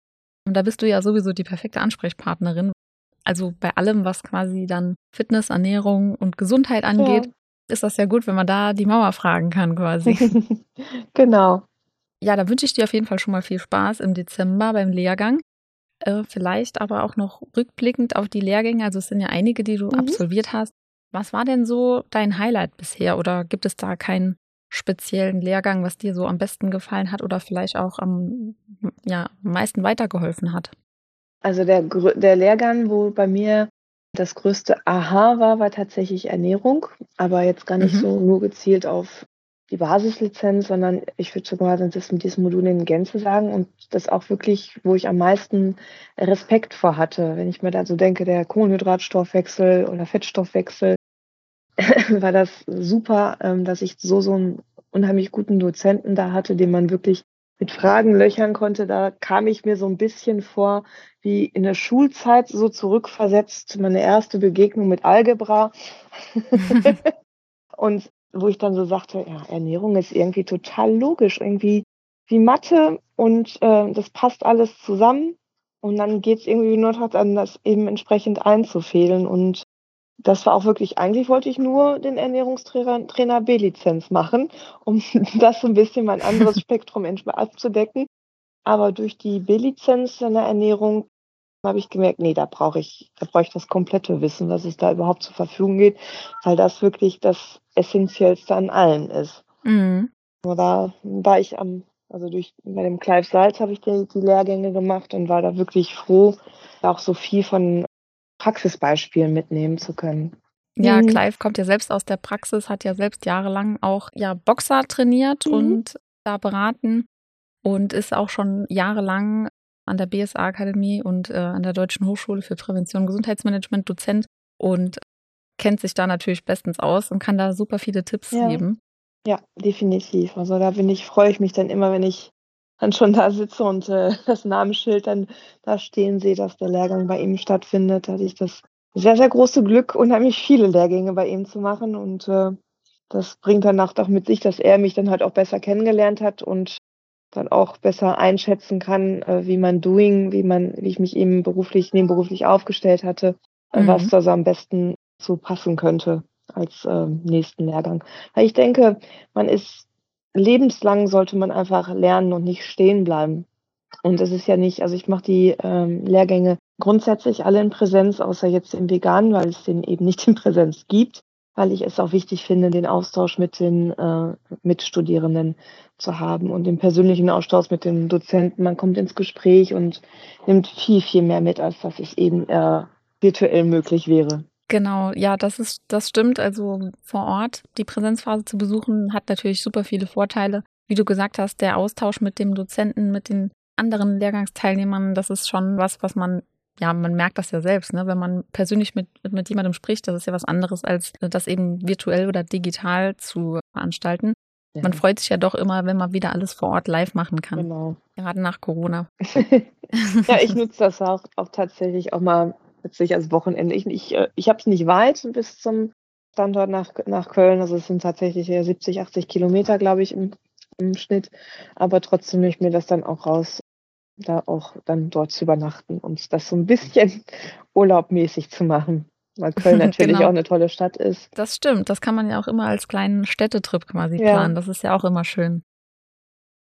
Und 0.45 0.53
da 0.55 0.61
bist 0.61 0.81
du 0.81 0.87
ja 0.87 1.01
sowieso 1.01 1.33
die 1.33 1.43
perfekte 1.43 1.81
Ansprechpartnerin. 1.81 2.71
Also 3.23 3.53
bei 3.59 3.71
allem, 3.75 4.05
was 4.05 4.23
quasi 4.23 4.65
dann 4.65 4.95
Fitness, 5.15 5.49
Ernährung 5.49 6.15
und 6.15 6.37
Gesundheit 6.37 6.83
angeht, 6.83 7.25
ja 7.27 7.31
ist 7.71 7.83
das 7.83 7.97
ja 7.97 8.05
gut, 8.05 8.27
wenn 8.27 8.35
man 8.35 8.47
da 8.47 8.73
die 8.73 8.85
Mauer 8.85 9.11
fragen 9.11 9.49
kann 9.49 9.75
quasi. 9.75 10.13
genau. 11.13 11.63
Ja, 12.21 12.35
da 12.35 12.49
wünsche 12.49 12.65
ich 12.65 12.73
dir 12.73 12.83
auf 12.83 12.93
jeden 12.93 13.05
Fall 13.05 13.19
schon 13.19 13.31
mal 13.31 13.41
viel 13.41 13.59
Spaß 13.59 14.01
im 14.01 14.13
Dezember 14.13 14.73
beim 14.73 14.91
Lehrgang. 14.91 15.39
Äh, 15.99 16.23
vielleicht 16.27 16.81
aber 16.81 17.03
auch 17.03 17.15
noch 17.15 17.41
rückblickend 17.55 18.15
auf 18.15 18.29
die 18.29 18.41
Lehrgänge. 18.41 18.83
Also 18.83 18.99
es 18.99 19.07
sind 19.07 19.21
ja 19.21 19.27
einige, 19.27 19.63
die 19.63 19.77
du 19.77 19.87
mhm. 19.87 19.99
absolviert 19.99 20.53
hast. 20.53 20.73
Was 21.11 21.33
war 21.33 21.45
denn 21.45 21.65
so 21.65 22.03
dein 22.09 22.37
Highlight 22.37 22.77
bisher? 22.77 23.17
Oder 23.17 23.43
gibt 23.45 23.65
es 23.65 23.75
da 23.75 23.95
keinen 23.95 24.35
speziellen 24.69 25.41
Lehrgang, 25.41 25.83
was 25.83 25.97
dir 25.97 26.13
so 26.13 26.27
am 26.27 26.37
besten 26.37 26.69
gefallen 26.69 27.11
hat 27.11 27.23
oder 27.23 27.39
vielleicht 27.39 27.75
auch 27.75 27.99
am 27.99 28.55
ja, 29.03 29.29
meisten 29.41 29.83
weitergeholfen 29.83 30.53
hat? 30.53 30.71
Also 31.41 31.65
der, 31.65 31.81
der 31.81 32.35
Lehrgang, 32.35 32.89
wo 32.89 33.11
bei 33.11 33.25
mir 33.25 33.69
das 34.19 34.35
größte 34.35 34.75
Aha 34.85 35.39
war, 35.39 35.59
war 35.59 35.71
tatsächlich 35.71 36.29
Ernährung, 36.29 36.87
aber 37.17 37.43
jetzt 37.43 37.65
gar 37.65 37.77
nicht 37.77 37.95
mhm. 37.95 37.99
so 37.99 38.19
nur 38.19 38.41
gezielt 38.41 38.85
auf 38.85 39.25
die 39.71 39.77
Basislizenz, 39.77 40.67
sondern 40.67 41.03
ich 41.15 41.33
würde 41.35 41.47
sogar 41.47 41.77
das 41.77 42.11
mit 42.11 42.23
diesem 42.23 42.43
Modul 42.43 42.65
in 42.67 42.85
Gänze 42.85 43.19
sagen 43.19 43.53
und 43.53 43.67
das 43.91 44.09
auch 44.09 44.29
wirklich, 44.29 44.79
wo 44.83 44.95
ich 44.95 45.07
am 45.07 45.17
meisten 45.17 45.75
Respekt 46.17 46.73
vor 46.73 46.97
hatte. 46.97 47.37
Wenn 47.37 47.47
ich 47.47 47.61
mir 47.61 47.71
da 47.71 47.85
so 47.85 47.95
denke, 47.95 48.25
der 48.25 48.45
Kohlenhydratstoffwechsel 48.45 49.85
oder 49.85 50.05
Fettstoffwechsel, 50.05 50.95
war 52.09 52.31
das 52.31 52.49
super, 52.65 53.37
ähm, 53.41 53.63
dass 53.63 53.81
ich 53.81 53.95
so, 53.99 54.21
so 54.21 54.33
einen 54.33 54.63
unheimlich 54.91 55.31
guten 55.31 55.59
Dozenten 55.59 56.15
da 56.15 56.31
hatte, 56.31 56.55
den 56.55 56.71
man 56.71 56.89
wirklich 56.89 57.23
mit 57.59 57.71
Fragen 57.71 58.15
löchern 58.15 58.53
konnte, 58.53 58.87
da 58.87 59.11
kam 59.11 59.47
ich 59.47 59.65
mir 59.65 59.75
so 59.75 59.85
ein 59.85 59.97
bisschen 59.97 60.41
vor 60.41 60.83
wie 61.21 61.45
in 61.45 61.63
der 61.63 61.73
Schulzeit 61.73 62.47
so 62.47 62.69
zurückversetzt, 62.69 63.77
meine 63.79 64.01
erste 64.01 64.39
Begegnung 64.39 64.87
mit 64.87 65.03
Algebra. 65.03 65.71
und 67.77 68.09
wo 68.31 68.47
ich 68.47 68.57
dann 68.57 68.73
so 68.73 68.85
sagte, 68.85 69.25
ja, 69.27 69.43
Ernährung 69.49 69.95
ist 69.97 70.11
irgendwie 70.11 70.45
total 70.45 70.95
logisch, 70.95 71.41
irgendwie 71.41 71.83
wie 72.27 72.39
Mathe 72.39 72.99
und 73.15 73.57
äh, 73.61 73.91
das 73.91 74.09
passt 74.11 74.45
alles 74.45 74.77
zusammen. 74.79 75.35
Und 75.81 75.97
dann 75.97 76.21
geht 76.21 76.39
es 76.39 76.47
irgendwie 76.47 76.77
nur 76.77 76.93
daran, 76.93 77.35
das 77.35 77.59
eben 77.63 77.87
entsprechend 77.87 78.45
einzufädeln. 78.45 79.25
Und 79.25 79.63
das 80.21 80.45
war 80.45 80.53
auch 80.53 80.65
wirklich, 80.65 80.97
eigentlich 80.97 81.29
wollte 81.29 81.49
ich 81.49 81.57
nur 81.57 81.99
den 81.99 82.17
Ernährungstrainer 82.17 83.07
Trainer 83.07 83.41
B-Lizenz 83.41 84.11
machen, 84.11 84.49
um 84.83 85.01
das 85.39 85.61
so 85.61 85.67
ein 85.67 85.73
bisschen 85.73 86.05
mein 86.05 86.21
anderes 86.21 86.59
Spektrum 86.61 87.05
abzudecken. 87.05 88.05
Aber 88.63 88.91
durch 88.91 89.17
die 89.17 89.39
B-Lizenz 89.39 90.21
in 90.21 90.33
der 90.33 90.43
Ernährung 90.43 91.07
habe 91.65 91.79
ich 91.79 91.89
gemerkt, 91.89 92.19
nee, 92.19 92.33
da 92.33 92.45
brauche 92.45 92.79
ich, 92.79 93.09
da 93.19 93.25
brauche 93.25 93.43
ich 93.43 93.51
das 93.51 93.67
komplette 93.67 94.21
Wissen, 94.21 94.49
was 94.49 94.65
es 94.65 94.77
da 94.77 94.91
überhaupt 94.91 95.23
zur 95.23 95.33
Verfügung 95.33 95.77
geht, 95.77 95.97
weil 96.43 96.55
das 96.55 96.81
wirklich 96.81 97.19
das 97.19 97.59
Essentiellste 97.75 98.55
an 98.55 98.69
allen 98.69 99.09
ist. 99.09 99.43
Mhm. 99.63 100.11
Da 100.43 100.93
war 101.03 101.39
ich 101.39 101.59
am, 101.59 101.83
also 102.09 102.29
durch 102.29 102.53
bei 102.63 102.83
dem 102.83 102.99
Clive 102.99 103.25
Salz 103.25 103.59
habe 103.59 103.73
ich 103.73 103.81
die, 103.81 104.07
die 104.13 104.21
Lehrgänge 104.21 104.71
gemacht 104.71 105.13
und 105.13 105.27
war 105.27 105.41
da 105.41 105.57
wirklich 105.57 105.95
froh, 105.95 106.35
auch 106.81 106.99
so 106.99 107.13
viel 107.13 107.43
von 107.43 107.85
Praxisbeispielen 108.39 109.31
mitnehmen 109.33 109.77
zu 109.77 109.93
können. 109.93 110.35
Ja, 110.75 111.01
mhm. 111.01 111.07
Clive 111.07 111.37
kommt 111.37 111.57
ja 111.57 111.65
selbst 111.65 111.91
aus 111.91 112.05
der 112.05 112.17
Praxis, 112.17 112.69
hat 112.69 112.83
ja 112.83 112.95
selbst 112.95 113.25
jahrelang 113.25 113.77
auch 113.81 114.09
ja 114.15 114.33
Boxer 114.33 114.83
trainiert 114.87 115.45
mhm. 115.45 115.53
und 115.53 115.99
da 116.23 116.37
beraten 116.37 117.05
und 117.63 117.93
ist 117.93 118.13
auch 118.13 118.29
schon 118.29 118.65
jahrelang 118.69 119.49
an 119.85 119.97
der 119.97 120.05
BSA 120.05 120.39
Akademie 120.39 121.03
und 121.03 121.29
äh, 121.29 121.37
an 121.37 121.63
der 121.63 121.73
Deutschen 121.73 122.05
Hochschule 122.05 122.41
für 122.41 122.55
Prävention 122.55 123.03
und 123.03 123.07
Gesundheitsmanagement 123.07 123.89
Dozent 123.89 124.25
und 124.57 124.99
kennt 125.57 125.81
sich 125.81 125.93
da 125.93 126.07
natürlich 126.07 126.45
bestens 126.45 126.79
aus 126.79 127.11
und 127.11 127.19
kann 127.19 127.37
da 127.37 127.53
super 127.53 127.79
viele 127.79 128.05
Tipps 128.05 128.31
ja. 128.31 128.47
geben. 128.47 128.79
Ja, 129.27 129.41
definitiv. 129.57 130.37
Also 130.37 130.59
da 130.59 130.71
bin 130.71 130.87
ich, 130.87 131.05
freue 131.05 131.29
ich 131.29 131.39
mich 131.39 131.51
dann 131.51 131.69
immer, 131.69 131.91
wenn 131.91 132.03
ich 132.03 132.29
dann 132.79 132.91
schon 132.91 133.13
da 133.13 133.29
sitze 133.31 133.63
und 133.63 133.89
äh, 133.89 134.11
das 134.25 134.45
Namensschild 134.45 135.07
dann 135.07 135.27
da 135.63 135.77
stehen 135.77 136.19
sehe, 136.19 136.35
dass 136.35 136.57
der 136.57 136.69
Lehrgang 136.69 137.07
bei 137.07 137.19
ihm 137.19 137.37
stattfindet. 137.37 138.07
Da 138.07 138.13
hatte 138.13 138.23
ich 138.23 138.35
das 138.35 138.61
sehr, 138.93 139.15
sehr 139.15 139.29
große 139.29 139.63
Glück, 139.63 139.95
unheimlich 139.95 140.37
viele 140.37 140.67
Lehrgänge 140.67 141.13
bei 141.13 141.27
ihm 141.27 141.45
zu 141.45 141.59
machen. 141.59 141.95
Und 141.95 142.27
äh, 142.27 142.51
das 143.09 143.37
bringt 143.37 143.65
dann 143.65 143.79
auch 143.79 143.93
mit 144.07 144.27
sich, 144.27 144.39
dass 144.39 144.59
er 144.59 144.77
mich 144.77 144.93
dann 144.93 145.09
halt 145.09 145.23
auch 145.23 145.31
besser 145.31 145.59
kennengelernt 145.59 146.21
hat 146.21 146.41
und 146.41 146.77
dann 147.31 147.47
auch 147.47 147.77
besser 147.77 148.17
einschätzen 148.17 148.79
kann, 148.79 149.21
äh, 149.21 149.45
wie 149.45 149.57
man 149.57 149.81
Doing, 149.81 150.31
wie 150.31 150.43
man, 150.43 150.73
wie 150.77 150.89
ich 150.89 150.99
mich 150.99 151.15
eben 151.15 151.43
beruflich, 151.43 151.93
nebenberuflich 151.93 152.45
aufgestellt 152.45 153.03
hatte, 153.03 153.35
äh, 153.73 153.81
mhm. 153.81 153.87
was 153.87 154.07
da 154.07 154.21
so 154.21 154.31
am 154.31 154.43
besten 154.43 154.95
zu 155.19 155.37
passen 155.37 155.75
könnte 155.75 156.23
als 156.53 156.85
äh, 156.85 157.05
nächsten 157.05 157.65
Lehrgang. 157.65 158.03
Weil 158.33 158.45
ich 158.45 158.53
denke, 158.53 158.99
man 159.33 159.47
ist 159.47 159.88
lebenslang 160.33 161.07
sollte 161.07 161.37
man 161.37 161.51
einfach 161.51 161.93
lernen 161.93 162.33
und 162.33 162.43
nicht 162.43 162.63
stehen 162.63 163.03
bleiben. 163.03 163.45
Und 164.03 164.21
es 164.21 164.31
ist 164.31 164.47
ja 164.47 164.55
nicht, 164.55 164.81
also 164.81 164.95
ich 164.95 165.07
mache 165.07 165.23
die 165.23 165.55
ähm, 165.61 166.05
Lehrgänge 166.05 166.57
grundsätzlich 166.79 167.45
alle 167.45 167.59
in 167.59 167.69
Präsenz, 167.69 168.21
außer 168.21 168.47
jetzt 168.47 168.73
im 168.73 168.89
Vegan, 168.89 169.33
weil 169.33 169.49
es 169.49 169.63
den 169.63 169.83
eben 169.83 170.05
nicht 170.05 170.25
in 170.27 170.35
Präsenz 170.35 170.85
gibt, 170.87 171.21
weil 171.55 171.71
ich 171.71 171.81
es 171.81 171.99
auch 171.99 172.13
wichtig 172.13 172.45
finde, 172.45 172.69
den 172.69 172.85
Austausch 172.85 173.37
mit 173.37 173.59
den 173.59 173.91
äh, 173.91 174.35
Mitstudierenden 174.63 175.55
zu 175.97 176.19
haben 176.19 176.51
und 176.51 176.63
den 176.63 176.77
persönlichen 176.77 177.29
Austausch 177.29 177.69
mit 177.69 177.83
den 177.83 178.07
Dozenten. 178.07 178.63
Man 178.63 178.77
kommt 178.77 178.97
ins 178.97 179.15
Gespräch 179.15 179.73
und 179.73 180.01
nimmt 180.47 180.67
viel, 180.67 181.01
viel 181.01 181.23
mehr 181.23 181.41
mit, 181.41 181.59
als 181.59 181.81
dass 181.81 181.99
es 181.99 182.17
eben 182.17 182.47
äh, 182.47 182.83
virtuell 183.19 183.65
möglich 183.65 184.07
wäre. 184.07 184.45
Genau, 184.69 185.11
ja, 185.13 185.35
das 185.35 185.59
ist, 185.59 185.81
das 185.87 186.07
stimmt. 186.07 186.39
Also 186.39 186.91
vor 187.01 187.25
Ort 187.25 187.63
die 187.77 187.83
Präsenzphase 187.83 188.45
zu 188.45 188.57
besuchen, 188.57 189.13
hat 189.13 189.27
natürlich 189.27 189.63
super 189.63 189.83
viele 189.83 190.07
Vorteile. 190.07 190.63
Wie 190.87 190.95
du 190.95 191.03
gesagt 191.03 191.39
hast, 191.39 191.59
der 191.59 191.75
Austausch 191.75 192.21
mit 192.21 192.39
dem 192.39 192.53
Dozenten, 192.53 193.11
mit 193.11 193.29
den 193.29 193.51
anderen 193.75 194.19
Lehrgangsteilnehmern, 194.19 195.15
das 195.15 195.31
ist 195.31 195.49
schon 195.49 195.77
was, 195.77 196.01
was 196.01 196.15
man, 196.15 196.43
ja, 196.79 196.93
man 196.93 197.15
merkt 197.15 197.39
das 197.39 197.51
ja 197.51 197.61
selbst, 197.61 197.93
ne? 197.93 198.05
Wenn 198.05 198.19
man 198.19 198.43
persönlich 198.53 198.93
mit, 198.93 199.07
mit 199.29 199.49
jemandem 199.49 199.73
spricht, 199.73 200.07
das 200.07 200.15
ist 200.15 200.27
ja 200.27 200.33
was 200.33 200.45
anderes, 200.45 200.83
als 200.83 201.13
das 201.19 201.47
eben 201.47 201.87
virtuell 201.87 202.27
oder 202.27 202.43
digital 202.43 203.17
zu 203.17 203.59
veranstalten. 203.73 204.33
Ja. 204.75 204.83
Man 204.83 204.93
freut 204.93 205.19
sich 205.19 205.29
ja 205.29 205.37
doch 205.37 205.55
immer, 205.55 205.85
wenn 205.85 205.97
man 205.97 206.13
wieder 206.13 206.31
alles 206.31 206.53
vor 206.53 206.69
Ort 206.69 206.87
live 206.87 207.15
machen 207.15 207.41
kann. 207.41 207.59
Genau. 207.59 207.95
Gerade 208.15 208.39
nach 208.39 208.61
Corona. 208.61 209.09
ja, 210.27 210.37
ich 210.41 210.53
nutze 210.53 210.77
das 210.79 211.01
auch, 211.01 211.23
auch 211.35 211.49
tatsächlich 211.49 212.13
auch 212.13 212.19
mal 212.19 212.53
letztlich 212.83 213.13
als 213.15 213.31
Wochenende. 213.31 213.75
Ich, 213.75 213.85
ich, 213.85 214.15
äh, 214.15 214.29
ich 214.35 214.49
habe 214.49 214.59
es 214.59 214.67
nicht 214.67 214.85
weit 214.85 215.27
bis 215.33 215.57
zum 215.57 215.91
Standort 216.33 216.69
nach, 216.69 216.91
nach 217.05 217.29
Köln. 217.29 217.61
Also 217.61 217.75
es 217.75 217.87
sind 217.87 218.01
tatsächlich 218.01 218.47
70, 218.47 219.01
80 219.01 219.27
Kilometer, 219.27 219.77
glaube 219.77 220.03
ich, 220.03 220.13
im, 220.13 220.31
im 220.77 220.95
Schnitt. 220.95 221.29
Aber 221.75 222.01
trotzdem 222.01 222.41
nehme 222.41 222.49
ich 222.49 222.61
mir 222.61 222.71
das 222.71 222.85
dann 222.85 223.03
auch 223.03 223.25
raus, 223.25 223.61
da 224.17 224.43
auch 224.45 224.75
dann 224.85 225.09
dort 225.09 225.31
zu 225.31 225.45
übernachten 225.45 225.97
und 225.97 226.31
das 226.33 226.49
so 226.49 226.55
ein 226.55 226.65
bisschen 226.65 227.23
urlaubmäßig 227.73 228.49
zu 228.49 228.63
machen. 228.63 229.05
Weil 229.37 229.53
Köln 229.53 229.77
natürlich 229.79 230.17
genau. 230.17 230.25
auch 230.25 230.29
eine 230.29 230.43
tolle 230.43 230.69
Stadt 230.69 230.97
ist. 230.97 231.29
Das 231.37 231.55
stimmt. 231.55 231.89
Das 231.89 232.01
kann 232.01 232.15
man 232.15 232.29
ja 232.29 232.39
auch 232.39 232.47
immer 232.47 232.67
als 232.67 232.87
kleinen 232.87 233.25
Städtetrip 233.25 233.87
quasi 233.87 234.17
planen. 234.17 234.55
Ja. 234.55 234.55
Das 234.55 234.67
ist 234.67 234.83
ja 234.83 234.95
auch 234.95 235.03
immer 235.03 235.23
schön. 235.23 235.63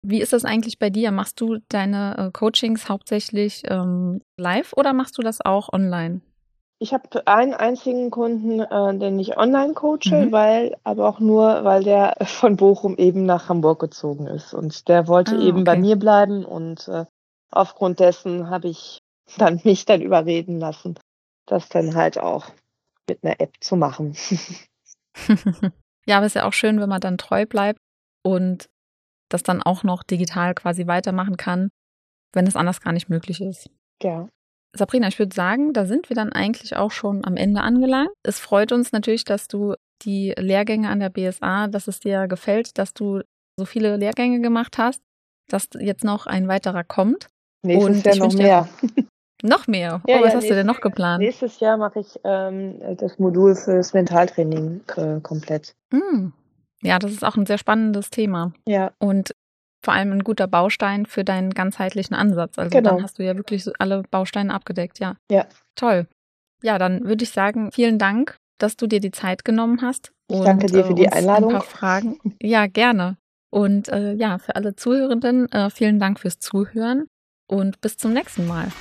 Wie 0.04 0.22
ist 0.22 0.34
das 0.34 0.46
eigentlich 0.46 0.80
bei 0.80 0.90
dir? 0.90 1.12
Machst 1.12 1.40
du 1.40 1.60
deine 1.70 2.18
äh, 2.18 2.32
Coachings 2.32 2.90
hauptsächlich 2.90 3.64
ähm, 3.68 4.22
live 4.38 4.74
oder 4.74 4.94
machst 4.94 5.18
du 5.18 5.22
das 5.22 5.42
auch 5.42 5.72
online? 5.72 6.22
Ich 6.80 6.96
habe 6.96 7.28
einen 7.28 7.54
einzigen 7.54 8.10
Kunden, 8.10 8.60
äh, 8.60 8.98
den 8.98 9.20
ich 9.20 9.38
online 9.38 9.74
coache, 9.74 10.26
mhm. 10.26 10.32
weil, 10.32 10.76
aber 10.84 11.08
auch 11.08 11.20
nur, 11.20 11.64
weil 11.64 11.84
der 11.84 12.16
von 12.24 12.56
Bochum 12.56 12.98
eben 12.98 13.28
nach 13.28 13.50
Hamburg 13.50 13.80
gezogen 13.80 14.26
ist. 14.26 14.56
Und 14.56 14.88
der 14.88 15.08
wollte 15.08 15.36
ah, 15.36 15.42
eben 15.42 15.60
okay. 15.60 15.64
bei 15.66 15.78
mir 15.78 15.96
bleiben 15.96 16.44
und 16.44 16.88
äh, 16.88 17.06
aufgrund 17.52 18.00
dessen 18.00 18.50
habe 18.50 18.70
ich 18.70 18.98
dann 19.38 19.62
mich 19.64 19.86
dann 19.86 20.02
überreden 20.02 20.60
lassen, 20.60 20.98
das 21.46 21.70
dann 21.70 21.94
halt 21.94 22.18
auch 22.18 22.48
mit 23.08 23.24
einer 23.24 23.40
App 23.40 23.54
zu 23.60 23.76
machen. 23.76 24.16
ja, 26.08 26.18
aber 26.18 26.26
es 26.26 26.32
ist 26.32 26.42
ja 26.42 26.48
auch 26.48 26.54
schön, 26.54 26.80
wenn 26.80 26.90
man 26.90 27.02
dann 27.02 27.20
treu 27.20 27.46
bleibt 27.46 27.80
und 28.24 28.71
das 29.34 29.44
dann 29.44 29.62
auch 29.62 29.84
noch 29.84 30.04
digital 30.04 30.54
quasi 30.54 30.88
weitermachen 30.88 31.38
kann, 31.38 31.70
wenn 32.34 32.48
es 32.48 32.56
anders 32.56 32.82
gar 32.82 32.94
nicht 32.94 33.10
möglich 33.10 33.42
ist. 33.42 33.70
Ja. 34.02 34.28
Sabrina, 34.74 35.08
ich 35.08 35.20
würde 35.20 35.36
sagen, 35.36 35.74
da 35.74 35.86
sind 35.86 36.10
wir 36.10 36.16
dann 36.16 36.32
eigentlich 36.32 36.78
auch 36.78 36.92
schon 36.92 37.26
am 37.26 37.36
Ende 37.36 37.62
angelangt. 37.62 38.12
Es 38.24 38.40
freut 38.40 38.72
uns 38.72 38.92
natürlich, 38.92 39.26
dass 39.26 39.48
du 39.48 39.76
die 40.04 40.34
Lehrgänge 40.38 40.90
an 40.90 41.00
der 41.00 41.10
BSA, 41.10 41.68
dass 41.68 41.88
es 41.88 42.00
dir 42.00 42.28
gefällt, 42.28 42.78
dass 42.78 42.94
du 42.94 43.22
so 43.60 43.66
viele 43.66 43.98
Lehrgänge 43.98 44.40
gemacht 44.40 44.78
hast, 44.78 45.02
dass 45.50 45.68
jetzt 45.78 46.04
noch 46.04 46.26
ein 46.26 46.48
weiterer 46.48 46.84
kommt. 46.84 47.28
Nächstes 47.64 47.98
Und 47.98 48.06
Jahr 48.06 48.18
noch 48.18 48.34
mehr. 48.34 48.70
noch 49.44 49.68
mehr? 49.68 50.02
Ja, 50.08 50.20
oh, 50.20 50.24
was 50.24 50.34
ja, 50.34 50.40
hast 50.40 50.50
du 50.50 50.56
denn 50.56 50.66
noch 50.68 50.82
geplant? 50.82 51.22
Nächstes 51.22 51.60
Jahr 51.60 51.78
mache 51.78 52.00
ich 52.00 52.20
ähm, 52.24 52.80
das 52.98 53.20
Modul 53.20 53.56
fürs 53.56 53.94
Mentaltraining 53.94 54.82
äh, 54.96 55.20
komplett. 55.20 55.74
Mm. 55.92 56.30
Ja, 56.82 57.00
das 57.00 57.12
ist 57.12 57.24
auch 57.24 57.36
ein 57.36 57.46
sehr 57.46 57.58
spannendes 57.58 58.10
Thema. 58.10 58.54
Ja. 58.68 58.92
Und 59.00 59.36
vor 59.84 59.94
allem 59.94 60.12
ein 60.12 60.24
guter 60.24 60.48
Baustein 60.48 61.06
für 61.06 61.24
deinen 61.24 61.52
ganzheitlichen 61.52 62.16
Ansatz. 62.16 62.58
Also 62.58 62.78
genau. 62.78 62.92
dann 62.92 63.04
hast 63.04 63.20
du 63.20 63.24
ja 63.24 63.36
wirklich 63.36 63.68
alle 63.80 64.04
Bausteine 64.12 64.54
abgedeckt, 64.54 65.00
ja. 65.00 65.16
Ja. 65.30 65.48
Toll. 65.76 66.08
Ja, 66.64 66.78
dann 66.78 67.06
würde 67.06 67.24
ich 67.24 67.32
sagen, 67.32 67.72
vielen 67.72 67.98
Dank, 67.98 68.38
dass 68.60 68.78
du 68.78 68.86
dir 68.86 69.00
die 69.00 69.12
Zeit 69.12 69.44
genommen 69.44 69.82
hast. 69.82 70.12
Ich 70.30 70.38
und, 70.38 70.46
danke 70.46 70.68
dir 70.68 70.86
für 70.86 70.94
die 70.94 71.10
Einladung. 71.10 71.50
Ein 71.50 71.60
paar 71.60 71.68
Fragen. 71.68 72.20
Ja, 72.42 72.68
gerne. 72.68 73.18
Und 73.50 73.90
äh, 73.90 74.14
ja, 74.14 74.38
für 74.38 74.56
alle 74.56 74.76
Zuhörenden, 74.76 75.52
äh, 75.52 75.70
vielen 75.70 76.00
Dank 76.00 76.20
fürs 76.20 76.40
Zuhören 76.40 77.08
und 77.48 77.82
bis 77.82 77.98
zum 77.98 78.14
nächsten 78.14 78.48
Mal. 78.48 78.72